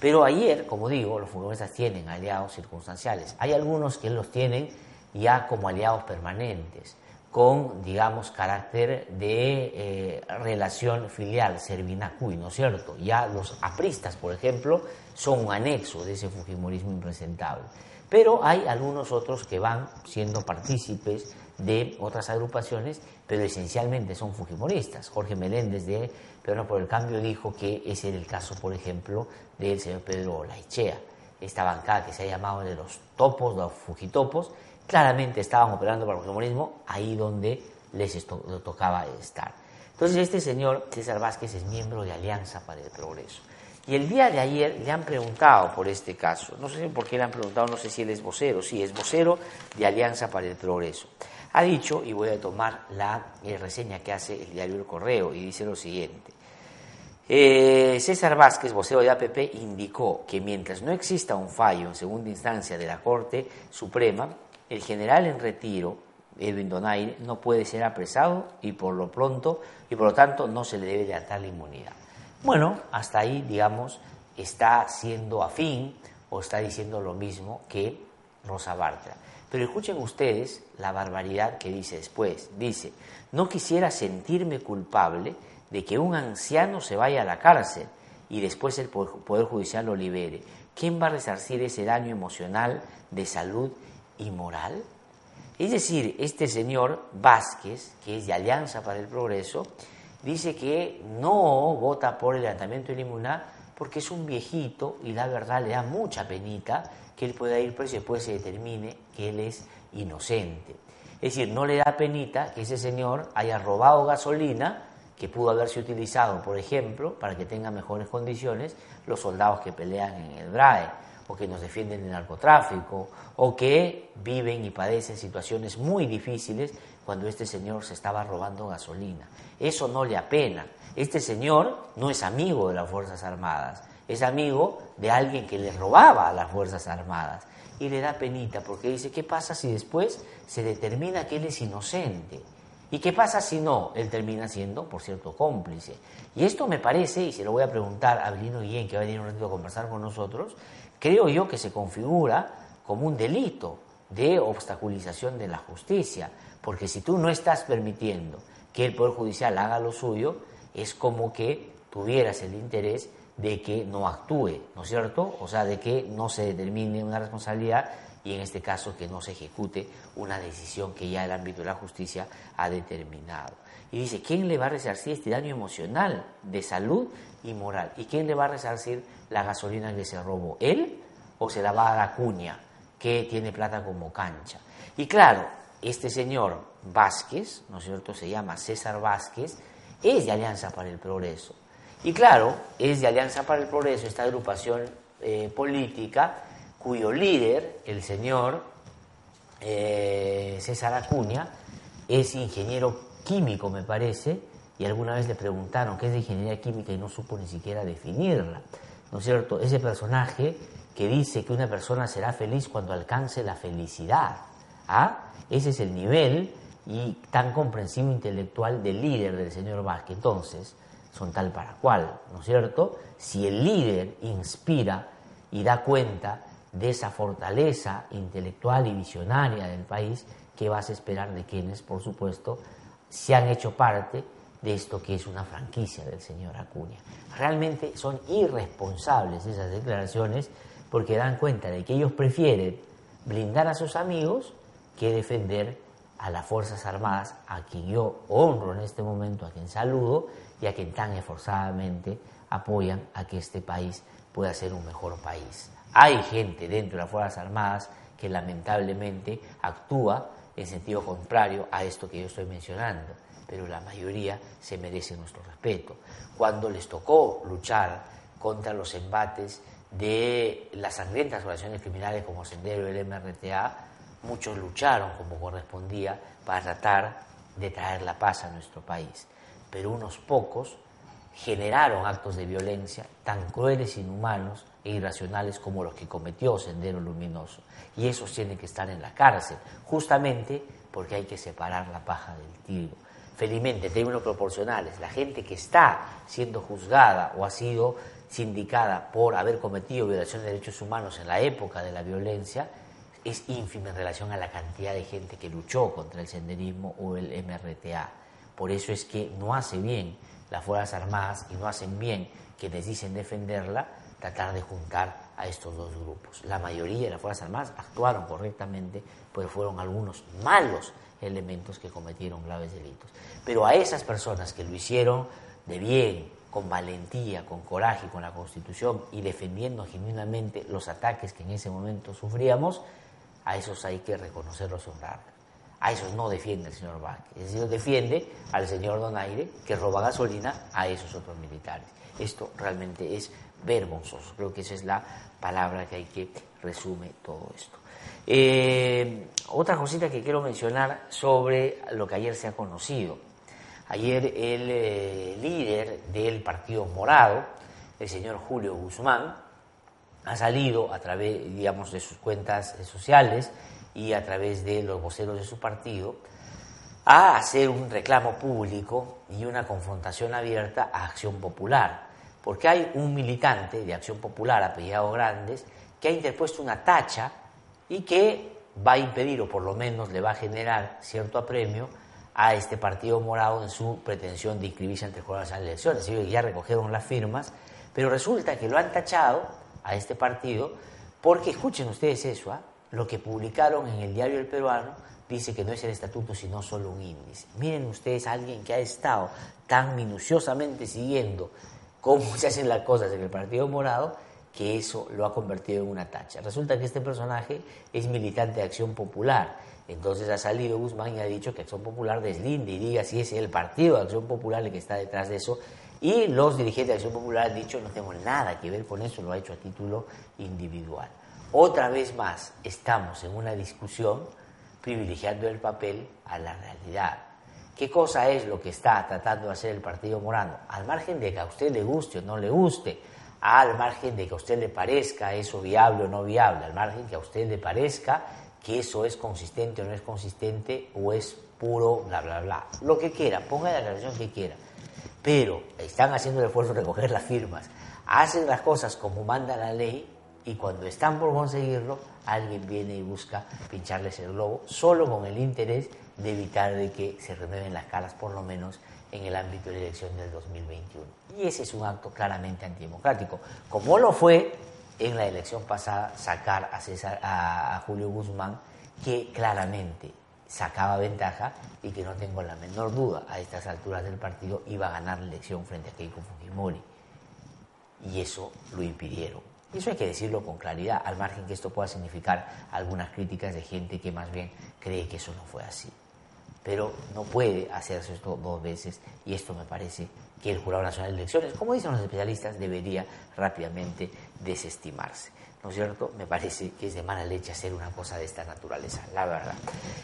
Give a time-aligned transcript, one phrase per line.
[0.00, 3.36] Pero ayer, como digo, los fujimoristas tienen aliados circunstanciales.
[3.38, 4.68] Hay algunos que los tienen
[5.12, 6.96] ya como aliados permanentes
[7.30, 12.96] con, digamos, carácter de eh, relación filial, Servinacuy, ¿no es cierto?
[12.98, 14.82] Ya los apristas, por ejemplo,
[15.14, 17.62] son un anexo de ese fujimorismo impresentable.
[18.10, 25.08] Pero hay algunos otros que van siendo partícipes de otras agrupaciones, pero esencialmente son fujimoristas.
[25.08, 26.10] Jorge Meléndez de
[26.42, 29.26] Peruano por el Cambio dijo que ese era el caso, por ejemplo,
[29.58, 30.98] del señor Pedro Laichea.
[31.40, 34.50] Esta bancada que se ha llamado de los topos, los fujitopos,
[34.86, 37.62] claramente estaban operando para el fujimorismo ahí donde
[37.92, 38.26] les
[38.62, 39.52] tocaba estar.
[39.92, 43.40] Entonces este señor, César Vázquez, es miembro de Alianza para el Progreso.
[43.86, 46.56] Y el día de ayer le han preguntado por este caso.
[46.58, 48.62] No sé por qué le han preguntado, no sé si él es vocero.
[48.62, 49.38] Sí, es vocero
[49.76, 51.06] de Alianza para el Progreso.
[51.54, 55.32] Ha dicho, y voy a tomar la eh, reseña que hace el diario El Correo,
[55.32, 56.32] y dice lo siguiente.
[57.28, 62.28] Eh, César Vázquez, vocero de APP, indicó que mientras no exista un fallo en segunda
[62.28, 64.28] instancia de la Corte Suprema,
[64.68, 65.96] el general en retiro,
[66.40, 70.64] Edwin Donaire, no puede ser apresado y por lo pronto y por lo tanto no
[70.64, 71.92] se le debe dar la inmunidad.
[72.42, 74.00] Bueno, hasta ahí, digamos,
[74.36, 75.96] está siendo afín
[76.30, 77.96] o está diciendo lo mismo que
[78.44, 79.14] Rosa Bartra.
[79.54, 82.50] Pero escuchen ustedes la barbaridad que dice después.
[82.58, 82.92] Dice,
[83.30, 85.36] no quisiera sentirme culpable
[85.70, 87.86] de que un anciano se vaya a la cárcel
[88.28, 90.42] y después el Poder Judicial lo libere.
[90.74, 93.70] ¿Quién va a resarcir ese daño emocional, de salud
[94.18, 94.82] y moral?
[95.56, 99.68] Es decir, este señor Vázquez, que es de Alianza para el Progreso,
[100.24, 103.42] dice que no vota por el levantamiento de la inmunidad
[103.76, 107.74] porque es un viejito y la verdad le da mucha penita que él pueda ir
[107.74, 110.76] preso y después se determine que él es inocente.
[111.20, 114.84] Es decir, no le da penita que ese señor haya robado gasolina
[115.16, 120.14] que pudo haberse utilizado, por ejemplo, para que tengan mejores condiciones los soldados que pelean
[120.16, 120.90] en el BRAE
[121.28, 127.28] o que nos defienden del narcotráfico o que viven y padecen situaciones muy difíciles cuando
[127.28, 129.28] este señor se estaba robando gasolina.
[129.58, 130.66] Eso no le apena.
[130.96, 135.72] Este señor no es amigo de las Fuerzas Armadas, es amigo de alguien que le
[135.72, 137.44] robaba a las Fuerzas Armadas.
[137.80, 141.60] Y le da penita porque dice, ¿qué pasa si después se determina que él es
[141.60, 142.40] inocente?
[142.92, 143.90] ¿Y qué pasa si no?
[143.96, 145.96] Él termina siendo, por cierto, cómplice.
[146.36, 149.02] Y esto me parece, y se lo voy a preguntar a Belino Guillén, que va
[149.02, 150.54] a venir un ratito a conversar con nosotros,
[151.00, 152.54] creo yo que se configura
[152.86, 156.30] como un delito de obstaculización de la justicia.
[156.64, 158.38] Porque si tú no estás permitiendo
[158.72, 160.38] que el Poder Judicial haga lo suyo,
[160.72, 165.36] es como que tuvieras el interés de que no actúe, ¿no es cierto?
[165.40, 167.90] O sea, de que no se determine una responsabilidad
[168.24, 171.66] y en este caso que no se ejecute una decisión que ya el ámbito de
[171.66, 173.52] la justicia ha determinado.
[173.92, 177.08] Y dice, ¿quién le va a resarcir este daño emocional, de salud
[177.42, 177.92] y moral?
[177.98, 180.56] ¿Y quién le va a resarcir la gasolina que se robó?
[180.60, 180.98] ¿Él
[181.38, 182.58] o se la va a dar Cuña,
[182.98, 184.58] que tiene plata como cancha?
[184.96, 185.46] Y claro,
[185.88, 186.60] este señor
[186.92, 189.56] Vázquez, ¿no es cierto?, se llama César Vázquez,
[190.02, 191.54] es de Alianza para el Progreso.
[192.02, 194.82] Y claro, es de Alianza para el Progreso esta agrupación
[195.20, 196.42] eh, política
[196.78, 198.62] cuyo líder, el señor
[199.60, 201.48] eh, César Acuña,
[202.06, 204.40] es ingeniero químico, me parece,
[204.78, 207.84] y alguna vez le preguntaron qué es de ingeniería química y no supo ni siquiera
[207.84, 208.60] definirla.
[209.10, 209.60] ¿No es cierto?
[209.60, 210.56] Ese personaje
[210.94, 214.36] que dice que una persona será feliz cuando alcance la felicidad.
[214.88, 215.30] ¿Ah?
[215.50, 216.52] Ese es el nivel
[216.86, 220.16] y tan comprensivo intelectual del líder del señor Vázquez.
[220.16, 220.74] Entonces,
[221.12, 222.98] son tal para cual, ¿no es cierto?
[223.16, 225.08] Si el líder inspira
[225.50, 226.42] y da cuenta
[226.72, 232.02] de esa fortaleza intelectual y visionaria del país, ¿qué vas a esperar de quienes, por
[232.02, 232.58] supuesto,
[233.08, 234.24] se han hecho parte
[234.60, 236.98] de esto que es una franquicia del señor Acuña?
[237.38, 240.50] Realmente son irresponsables esas declaraciones
[240.90, 242.80] porque dan cuenta de que ellos prefieren
[243.24, 244.52] blindar a sus amigos
[244.98, 245.78] que defender
[246.18, 250.28] a las Fuerzas Armadas, a quien yo honro en este momento, a quien saludo
[250.60, 252.18] y a quien tan esforzadamente
[252.50, 254.02] apoyan a que este país
[254.32, 255.70] pueda ser un mejor país.
[255.92, 262.08] Hay gente dentro de las Fuerzas Armadas que lamentablemente actúa en sentido contrario a esto
[262.08, 263.12] que yo estoy mencionando,
[263.46, 265.96] pero la mayoría se merece nuestro respeto.
[266.36, 268.02] Cuando les tocó luchar
[268.38, 273.88] contra los embates de las sangrientas organizaciones criminales como Sendero el MRTA,
[274.24, 277.18] muchos lucharon como correspondía para tratar
[277.56, 279.26] de traer la paz a nuestro país,
[279.70, 280.76] pero unos pocos
[281.34, 287.62] generaron actos de violencia tan crueles, inhumanos e irracionales como los que cometió Sendero Luminoso.
[287.96, 292.36] Y esos tienen que estar en la cárcel, justamente porque hay que separar la paja
[292.36, 292.96] del trigo.
[293.36, 297.96] Felizmente, en términos proporcionales, la gente que está siendo juzgada o ha sido
[298.28, 302.68] sindicada por haber cometido violaciones de derechos humanos en la época de la violencia
[303.24, 307.16] es ínfima en relación a la cantidad de gente que luchó contra el senderismo o
[307.16, 308.10] el MRTA.
[308.54, 310.16] Por eso es que no hace bien
[310.50, 313.88] las Fuerzas Armadas y no hacen bien quienes dicen defenderla
[314.20, 316.44] tratar de juntar a estos dos grupos.
[316.44, 322.44] La mayoría de las Fuerzas Armadas actuaron correctamente, pues fueron algunos malos elementos que cometieron
[322.44, 323.10] graves delitos.
[323.44, 325.26] Pero a esas personas que lo hicieron
[325.66, 331.42] de bien, con valentía, con coraje, con la Constitución y defendiendo genuinamente los ataques que
[331.42, 332.80] en ese momento sufríamos,
[333.44, 335.34] a esos hay que reconocerlos y honrarlos.
[335.80, 337.20] A esos no defiende el señor Bach.
[337.36, 341.86] Es decir, defiende al señor Donaire que roba gasolina a esos otros militares.
[342.18, 343.30] Esto realmente es
[343.64, 344.32] vergonzoso.
[344.36, 345.04] Creo que esa es la
[345.40, 346.28] palabra que hay que
[346.62, 347.76] resume todo esto.
[348.26, 353.18] Eh, otra cosita que quiero mencionar sobre lo que ayer se ha conocido.
[353.88, 357.44] Ayer el eh, líder del Partido Morado,
[358.00, 359.34] el señor Julio Guzmán,
[360.24, 363.50] ha salido a través, digamos, de sus cuentas sociales
[363.94, 366.16] y a través de los voceros de su partido
[367.04, 372.06] a hacer un reclamo público y una confrontación abierta a Acción Popular,
[372.42, 375.64] porque hay un militante de Acción Popular, apellidado Grandes,
[376.00, 377.30] que ha interpuesto una tacha
[377.88, 378.52] y que
[378.86, 381.88] va a impedir, o por lo menos le va a generar cierto apremio
[382.34, 386.08] a este partido morado en su pretensión de inscribirse ante las elecciones.
[386.08, 387.52] Ellos ya recogieron las firmas,
[387.92, 390.72] pero resulta que lo han tachado a este partido
[391.24, 392.60] porque, escuchen ustedes eso, ¿ah?
[392.90, 394.90] lo que publicaron en el diario El Peruano
[395.26, 397.46] dice que no es el estatuto sino solo un índice.
[397.58, 399.30] Miren ustedes a alguien que ha estado
[399.66, 401.50] tan minuciosamente siguiendo
[402.00, 404.16] cómo se hacen las cosas en el Partido Morado
[404.54, 406.40] que eso lo ha convertido en una tacha.
[406.40, 407.60] Resulta que este personaje
[407.92, 409.56] es militante de Acción Popular.
[409.88, 413.32] Entonces ha salido Guzmán y ha dicho que Acción Popular deslinde y diga si es
[413.32, 415.58] el partido de Acción Popular el que está detrás de eso
[416.04, 419.22] y los dirigentes de Acción Popular han dicho no tengo nada que ver con eso,
[419.22, 420.04] lo ha hecho a título
[420.36, 421.08] individual.
[421.52, 424.28] Otra vez más estamos en una discusión
[424.82, 427.20] privilegiando el papel a la realidad.
[427.74, 430.58] ¿Qué cosa es lo que está tratando de hacer el Partido Morano?
[430.68, 433.00] Al margen de que a usted le guste o no le guste,
[433.40, 437.06] al margen de que a usted le parezca eso viable o no viable, al margen
[437.06, 438.26] que a usted le parezca
[438.62, 442.66] que eso es consistente o no es consistente o es puro bla bla bla.
[442.82, 444.56] Lo que quiera, ponga la relación que quiera
[445.24, 447.70] pero están haciendo el esfuerzo de recoger las firmas,
[448.06, 450.06] hacen las cosas como manda la ley
[450.44, 455.38] y cuando están por conseguirlo, alguien viene y busca pincharles el globo, solo con el
[455.38, 458.78] interés de evitar de que se renueven las caras, por lo menos
[459.12, 461.06] en el ámbito de la elección del 2021.
[461.38, 464.54] Y ese es un acto claramente antidemocrático, como lo fue
[464.98, 468.60] en la elección pasada sacar a, César, a Julio Guzmán,
[469.02, 470.12] que claramente
[470.54, 474.86] sacaba ventaja y que no tengo la menor duda a estas alturas del partido iba
[474.86, 476.80] a ganar la elección frente a Keiko Fujimori.
[478.04, 479.40] Y eso lo impidieron.
[479.72, 483.52] Y eso hay que decirlo con claridad, al margen que esto pueda significar algunas críticas
[483.52, 485.90] de gente que más bien cree que eso no fue así.
[486.62, 490.06] Pero no puede hacerse esto dos veces y esto me parece
[490.40, 493.04] que el Jurado Nacional de Elecciones, como dicen los especialistas, debería
[493.36, 495.32] rápidamente desestimarse.
[495.64, 496.12] ¿No es cierto?
[496.18, 499.54] Me parece que es de mala leche hacer una cosa de esta naturaleza, la verdad.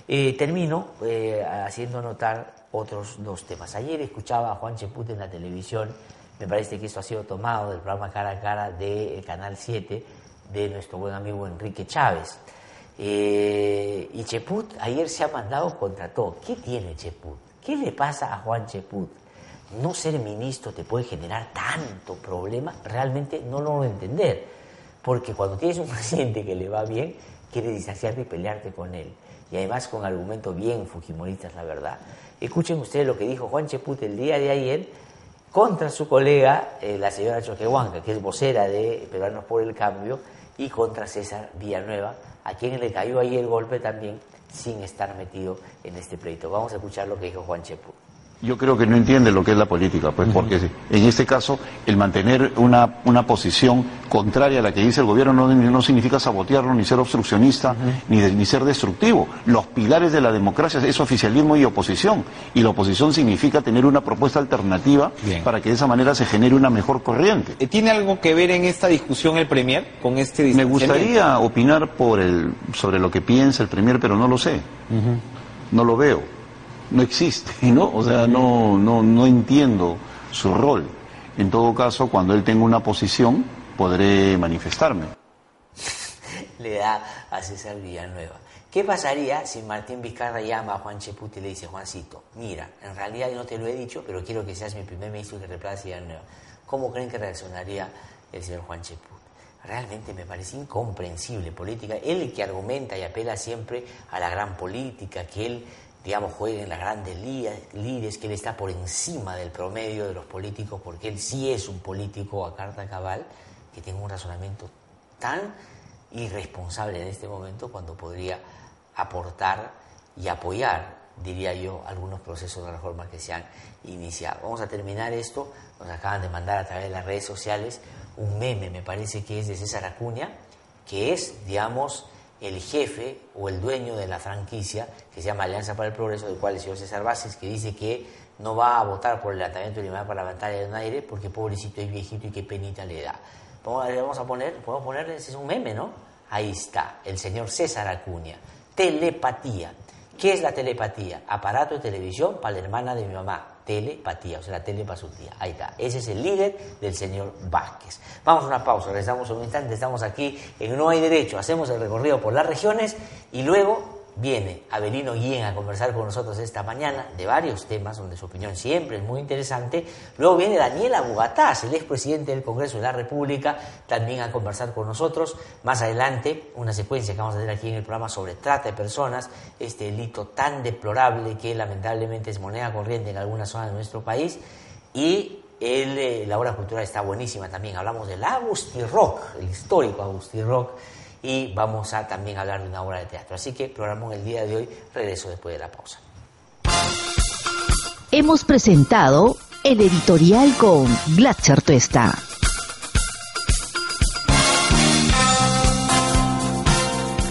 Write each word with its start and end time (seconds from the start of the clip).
Eh, 0.08 0.34
termino 0.36 0.88
eh, 1.02 1.44
haciendo 1.44 2.00
notar 2.00 2.54
otros 2.72 3.22
dos 3.22 3.44
temas. 3.44 3.74
Ayer 3.74 4.00
escuchaba 4.00 4.52
a 4.52 4.54
Juan 4.54 4.74
Cheput 4.74 5.10
en 5.10 5.18
la 5.18 5.30
televisión, 5.30 5.94
me 6.38 6.48
parece 6.48 6.80
que 6.80 6.86
esto 6.86 7.00
ha 7.00 7.02
sido 7.02 7.24
tomado 7.24 7.72
del 7.72 7.80
programa 7.80 8.10
Cara 8.10 8.30
a 8.30 8.40
Cara 8.40 8.70
de 8.70 9.22
Canal 9.26 9.54
7 9.54 10.02
de 10.50 10.68
nuestro 10.70 10.96
buen 10.96 11.12
amigo 11.12 11.46
Enrique 11.46 11.86
Chávez. 11.86 12.38
Eh, 12.98 14.08
y 14.14 14.24
Cheput 14.24 14.72
ayer 14.80 15.10
se 15.10 15.24
ha 15.24 15.28
mandado 15.28 15.78
contra 15.78 16.08
todo. 16.08 16.36
¿Qué 16.44 16.56
tiene 16.56 16.96
Cheput? 16.96 17.38
¿Qué 17.62 17.76
le 17.76 17.92
pasa 17.92 18.32
a 18.32 18.38
Juan 18.38 18.64
Cheput? 18.64 19.10
No 19.82 19.92
ser 19.92 20.18
ministro 20.18 20.72
te 20.72 20.84
puede 20.84 21.04
generar 21.04 21.50
tanto 21.52 22.14
problema, 22.14 22.74
realmente 22.82 23.40
no 23.40 23.60
lo 23.60 23.72
voy 23.72 23.88
a 23.88 23.90
entender 23.90 24.59
porque 25.02 25.34
cuando 25.34 25.56
tienes 25.56 25.78
un 25.78 25.86
paciente 25.88 26.44
que 26.44 26.54
le 26.54 26.68
va 26.68 26.84
bien, 26.84 27.14
quieres 27.52 27.74
distanciarte 27.74 28.22
y 28.22 28.24
pelearte 28.24 28.70
con 28.70 28.94
él. 28.94 29.12
Y 29.50 29.56
además 29.56 29.88
con 29.88 30.04
argumentos 30.04 30.54
bien 30.54 30.86
fujimoristas, 30.86 31.54
la 31.54 31.64
verdad. 31.64 31.98
Escuchen 32.40 32.78
ustedes 32.78 33.06
lo 33.06 33.18
que 33.18 33.26
dijo 33.26 33.48
Juan 33.48 33.66
Cheput 33.66 34.02
el 34.02 34.16
día 34.16 34.38
de 34.38 34.50
ayer 34.50 34.88
contra 35.50 35.90
su 35.90 36.08
colega, 36.08 36.76
eh, 36.80 36.96
la 36.96 37.10
señora 37.10 37.42
Choquehuanca, 37.42 38.02
que 38.02 38.12
es 38.12 38.22
vocera 38.22 38.68
de 38.68 39.08
Peruanos 39.10 39.44
por 39.44 39.62
el 39.62 39.74
Cambio, 39.74 40.20
y 40.56 40.68
contra 40.68 41.06
César 41.06 41.50
Villanueva, 41.54 42.14
a 42.44 42.54
quien 42.54 42.78
le 42.78 42.92
cayó 42.92 43.18
ahí 43.18 43.36
el 43.36 43.46
golpe 43.46 43.80
también 43.80 44.20
sin 44.52 44.82
estar 44.82 45.16
metido 45.16 45.58
en 45.82 45.96
este 45.96 46.16
pleito. 46.16 46.50
Vamos 46.50 46.72
a 46.72 46.76
escuchar 46.76 47.08
lo 47.08 47.18
que 47.18 47.26
dijo 47.26 47.42
Juan 47.42 47.62
Cheput. 47.62 48.09
Yo 48.42 48.56
creo 48.56 48.76
que 48.76 48.86
no 48.86 48.96
entiende 48.96 49.30
lo 49.30 49.44
que 49.44 49.50
es 49.50 49.56
la 49.56 49.66
política, 49.66 50.12
pues, 50.12 50.30
porque 50.32 50.58
en 50.88 51.04
este 51.04 51.26
caso 51.26 51.58
el 51.84 51.98
mantener 51.98 52.52
una, 52.56 53.00
una 53.04 53.26
posición 53.26 53.84
contraria 54.08 54.60
a 54.60 54.62
la 54.62 54.72
que 54.72 54.80
dice 54.80 55.02
el 55.02 55.06
gobierno 55.06 55.34
no, 55.34 55.48
no 55.48 55.82
significa 55.82 56.18
sabotearlo, 56.18 56.72
ni 56.72 56.82
ser 56.82 56.98
obstruccionista, 56.98 57.76
ni, 58.08 58.16
ni 58.16 58.46
ser 58.46 58.64
destructivo. 58.64 59.28
Los 59.44 59.66
pilares 59.66 60.12
de 60.12 60.22
la 60.22 60.32
democracia 60.32 60.80
es 60.82 61.00
oficialismo 61.00 61.54
y 61.54 61.66
oposición, 61.66 62.24
y 62.54 62.62
la 62.62 62.70
oposición 62.70 63.12
significa 63.12 63.60
tener 63.60 63.84
una 63.84 64.00
propuesta 64.00 64.38
alternativa 64.38 65.12
para 65.44 65.60
que 65.60 65.68
de 65.68 65.74
esa 65.74 65.86
manera 65.86 66.14
se 66.14 66.24
genere 66.24 66.54
una 66.54 66.70
mejor 66.70 67.02
corriente. 67.02 67.56
Eh, 67.58 67.66
¿Tiene 67.66 67.90
algo 67.90 68.20
que 68.20 68.32
ver 68.32 68.52
en 68.52 68.64
esta 68.64 68.86
discusión 68.86 69.36
el 69.36 69.48
Premier 69.48 69.98
con 70.00 70.16
este 70.16 70.54
Me 70.54 70.64
gustaría 70.64 71.38
opinar 71.38 71.90
por 71.90 72.20
el, 72.20 72.54
sobre 72.72 72.98
lo 72.98 73.10
que 73.10 73.20
piensa 73.20 73.62
el 73.62 73.68
Premier, 73.68 74.00
pero 74.00 74.16
no 74.16 74.26
lo 74.26 74.38
sé. 74.38 74.60
No 75.72 75.84
lo 75.84 75.96
veo 75.98 76.39
no 76.90 77.02
existe, 77.02 77.52
¿no? 77.70 77.90
O 77.94 78.02
sea, 78.02 78.26
no, 78.26 78.78
no, 78.78 79.02
no 79.02 79.26
entiendo 79.26 79.96
su 80.30 80.54
rol. 80.54 80.88
En 81.36 81.50
todo 81.50 81.74
caso, 81.74 82.08
cuando 82.08 82.34
él 82.34 82.44
tenga 82.44 82.64
una 82.64 82.82
posición, 82.82 83.44
podré 83.76 84.36
manifestarme. 84.36 85.06
le 86.58 86.74
da 86.76 87.26
a 87.30 87.42
César 87.42 87.80
Villanueva. 87.80 88.36
¿Qué 88.70 88.84
pasaría 88.84 89.44
si 89.46 89.62
Martín 89.62 90.00
Vizcarra 90.00 90.40
llama 90.40 90.74
a 90.74 90.78
Juan 90.78 91.00
Cheput 91.00 91.36
y 91.36 91.40
le 91.40 91.48
dice, 91.48 91.66
Juancito, 91.66 92.22
mira, 92.36 92.70
en 92.84 92.94
realidad 92.94 93.28
yo 93.28 93.36
no 93.36 93.44
te 93.44 93.58
lo 93.58 93.66
he 93.66 93.74
dicho, 93.74 94.04
pero 94.06 94.24
quiero 94.24 94.46
que 94.46 94.54
seas 94.54 94.76
mi 94.76 94.82
primer 94.82 95.10
ministro 95.10 95.40
que 95.40 95.48
reemplace 95.48 95.92
a 95.92 95.96
Villanueva? 95.96 96.22
¿Cómo 96.66 96.92
creen 96.92 97.10
que 97.10 97.18
reaccionaría 97.18 97.88
el 98.32 98.44
señor 98.44 98.62
Juan 98.62 98.80
Cheput? 98.82 99.18
Realmente 99.64 100.14
me 100.14 100.24
parece 100.24 100.56
incomprensible 100.56 101.50
política. 101.50 101.96
Él 101.96 102.32
que 102.32 102.44
argumenta 102.44 102.96
y 102.96 103.02
apela 103.02 103.36
siempre 103.36 103.84
a 104.12 104.20
la 104.20 104.30
gran 104.30 104.56
política, 104.56 105.26
que 105.26 105.46
él 105.46 105.66
digamos, 106.04 106.32
juegue 106.32 106.62
en 106.62 106.68
las 106.68 106.78
grandes 106.78 107.18
líderes, 107.18 108.18
que 108.18 108.26
él 108.26 108.32
está 108.32 108.56
por 108.56 108.70
encima 108.70 109.36
del 109.36 109.50
promedio 109.50 110.06
de 110.06 110.14
los 110.14 110.24
políticos, 110.24 110.80
porque 110.82 111.08
él 111.08 111.18
sí 111.18 111.52
es 111.52 111.68
un 111.68 111.80
político 111.80 112.46
a 112.46 112.56
carta 112.56 112.88
cabal, 112.88 113.24
que 113.74 113.80
tiene 113.80 114.00
un 114.00 114.08
razonamiento 114.08 114.68
tan 115.18 115.54
irresponsable 116.12 117.00
en 117.02 117.08
este 117.08 117.28
momento 117.28 117.70
cuando 117.70 117.94
podría 117.94 118.38
aportar 118.96 119.72
y 120.16 120.28
apoyar, 120.28 120.96
diría 121.22 121.54
yo, 121.54 121.84
algunos 121.86 122.20
procesos 122.20 122.64
de 122.64 122.72
reforma 122.72 123.08
que 123.08 123.18
se 123.18 123.32
han 123.32 123.44
iniciado. 123.84 124.40
Vamos 124.42 124.60
a 124.60 124.66
terminar 124.66 125.12
esto, 125.12 125.52
nos 125.78 125.88
acaban 125.88 126.22
de 126.22 126.28
mandar 126.28 126.58
a 126.58 126.66
través 126.66 126.84
de 126.84 126.90
las 126.90 127.04
redes 127.04 127.24
sociales 127.24 127.80
un 128.16 128.38
meme, 128.38 128.70
me 128.70 128.82
parece 128.82 129.24
que 129.24 129.38
es 129.38 129.46
de 129.46 129.56
César 129.56 129.84
Acuña, 129.84 130.30
que 130.86 131.12
es, 131.12 131.46
digamos, 131.46 132.06
el 132.40 132.60
jefe 132.60 133.18
o 133.34 133.48
el 133.48 133.60
dueño 133.60 133.96
de 133.96 134.06
la 134.06 134.18
franquicia 134.18 134.88
que 135.14 135.20
se 135.20 135.26
llama 135.26 135.44
Alianza 135.44 135.74
para 135.74 135.88
el 135.88 135.94
Progreso, 135.94 136.26
del 136.26 136.36
cual 136.36 136.54
el 136.54 136.60
señor 136.60 136.76
César 136.76 137.02
Bases, 137.02 137.36
que 137.36 137.46
dice 137.46 137.74
que 137.74 138.06
no 138.38 138.56
va 138.56 138.80
a 138.80 138.84
votar 138.84 139.20
por 139.20 139.32
el 139.32 139.38
levantamiento 139.38 139.82
de 139.82 139.90
la 139.90 140.06
parlamentaria 140.06 140.66
de 140.66 140.76
aire 140.76 141.02
porque 141.02 141.28
pobrecito 141.28 141.80
es 141.80 141.90
viejito 141.90 142.26
y 142.26 142.30
qué 142.30 142.42
penita 142.42 142.84
le 142.84 143.02
da. 143.02 143.14
Vamos 143.64 144.18
a 144.18 144.26
poner, 144.26 144.56
podemos 144.56 144.84
ponerle, 144.84 145.16
es 145.16 145.34
un 145.34 145.46
meme, 145.46 145.74
¿no? 145.74 145.90
Ahí 146.30 146.50
está, 146.50 147.00
el 147.04 147.18
señor 147.18 147.50
César 147.50 147.86
Acuña. 147.88 148.36
Telepatía. 148.74 149.74
¿Qué 150.16 150.32
es 150.32 150.40
la 150.40 150.52
telepatía? 150.52 151.22
Aparato 151.28 151.74
de 151.74 151.80
televisión 151.80 152.38
para 152.40 152.52
la 152.52 152.60
hermana 152.60 152.94
de 152.94 153.04
mi 153.04 153.14
mamá 153.14 153.59
telepatía, 153.70 154.40
o 154.40 154.42
sea, 154.42 154.54
la. 154.64 155.32
Ahí 155.38 155.52
está. 155.52 155.74
Ese 155.78 155.98
es 155.98 156.08
el 156.08 156.20
líder 156.20 156.56
del 156.80 156.92
señor 156.92 157.32
Vázquez. 157.48 158.00
Vamos 158.24 158.42
a 158.42 158.46
una 158.48 158.64
pausa, 158.64 158.88
regresamos 158.88 159.30
un 159.30 159.44
instante, 159.44 159.74
estamos 159.74 160.02
aquí 160.02 160.36
en 160.58 160.76
No 160.76 160.88
hay 160.88 161.00
derecho, 161.00 161.38
hacemos 161.38 161.70
el 161.70 161.78
recorrido 161.78 162.20
por 162.20 162.32
las 162.32 162.44
regiones 162.44 162.96
y 163.30 163.42
luego 163.42 163.99
viene 164.16 164.64
Abelino 164.70 165.14
Guillén 165.14 165.44
a 165.44 165.54
conversar 165.54 165.92
con 165.92 166.04
nosotros 166.04 166.38
esta 166.38 166.62
mañana 166.62 167.06
de 167.16 167.26
varios 167.26 167.66
temas 167.66 167.98
donde 167.98 168.16
su 168.16 168.26
opinión 168.26 168.56
siempre 168.56 168.98
es 168.98 169.02
muy 169.02 169.20
interesante. 169.20 169.86
Luego 170.18 170.36
viene 170.36 170.56
Daniela 170.56 171.02
Bugatás, 171.02 171.64
el 171.64 171.74
expresidente 171.74 172.32
del 172.32 172.42
Congreso 172.42 172.76
de 172.76 172.82
la 172.82 172.92
República, 172.92 173.58
también 173.86 174.20
a 174.20 174.32
conversar 174.32 174.74
con 174.74 174.86
nosotros. 174.86 175.36
Más 175.62 175.82
adelante, 175.82 176.52
una 176.56 176.72
secuencia 176.72 177.14
que 177.14 177.20
vamos 177.20 177.34
a 177.34 177.38
hacer 177.38 177.50
aquí 177.50 177.68
en 177.68 177.74
el 177.74 177.82
programa 177.82 178.08
sobre 178.08 178.34
trata 178.34 178.70
de 178.70 178.76
personas, 178.76 179.30
este 179.58 179.84
delito 179.84 180.28
tan 180.28 180.62
deplorable 180.62 181.36
que 181.38 181.54
lamentablemente 181.54 182.30
es 182.30 182.40
moneda 182.40 182.72
corriente 182.72 183.10
en 183.10 183.16
algunas 183.16 183.48
zonas 183.48 183.68
de 183.68 183.74
nuestro 183.74 184.02
país. 184.02 184.38
Y 184.92 185.44
el, 185.60 185.98
eh, 185.98 186.24
la 186.26 186.38
obra 186.38 186.54
cultural 186.54 186.82
está 186.82 187.02
buenísima 187.02 187.48
también. 187.48 187.76
Hablamos 187.76 188.08
del 188.08 188.24
Agustín 188.24 188.88
Rock, 188.88 189.20
el 189.38 189.48
histórico 189.48 190.02
Agustín 190.02 190.46
Rock 190.46 190.72
y 191.22 191.52
vamos 191.54 191.92
a 191.92 192.06
también 192.06 192.38
hablar 192.38 192.62
de 192.62 192.68
una 192.68 192.82
obra 192.82 192.98
de 192.98 193.06
teatro. 193.06 193.34
Así 193.34 193.52
que 193.52 193.68
programamos 193.68 194.14
el 194.14 194.24
día 194.24 194.44
de 194.44 194.56
hoy, 194.56 194.68
regreso 194.94 195.28
después 195.28 195.54
de 195.54 195.58
la 195.58 195.70
pausa. 195.70 195.98
Hemos 198.10 198.44
presentado 198.44 199.36
el 199.62 199.80
editorial 199.80 200.54
con 200.56 200.88
Glatzer 201.16 201.62
Tuesta. 201.62 202.29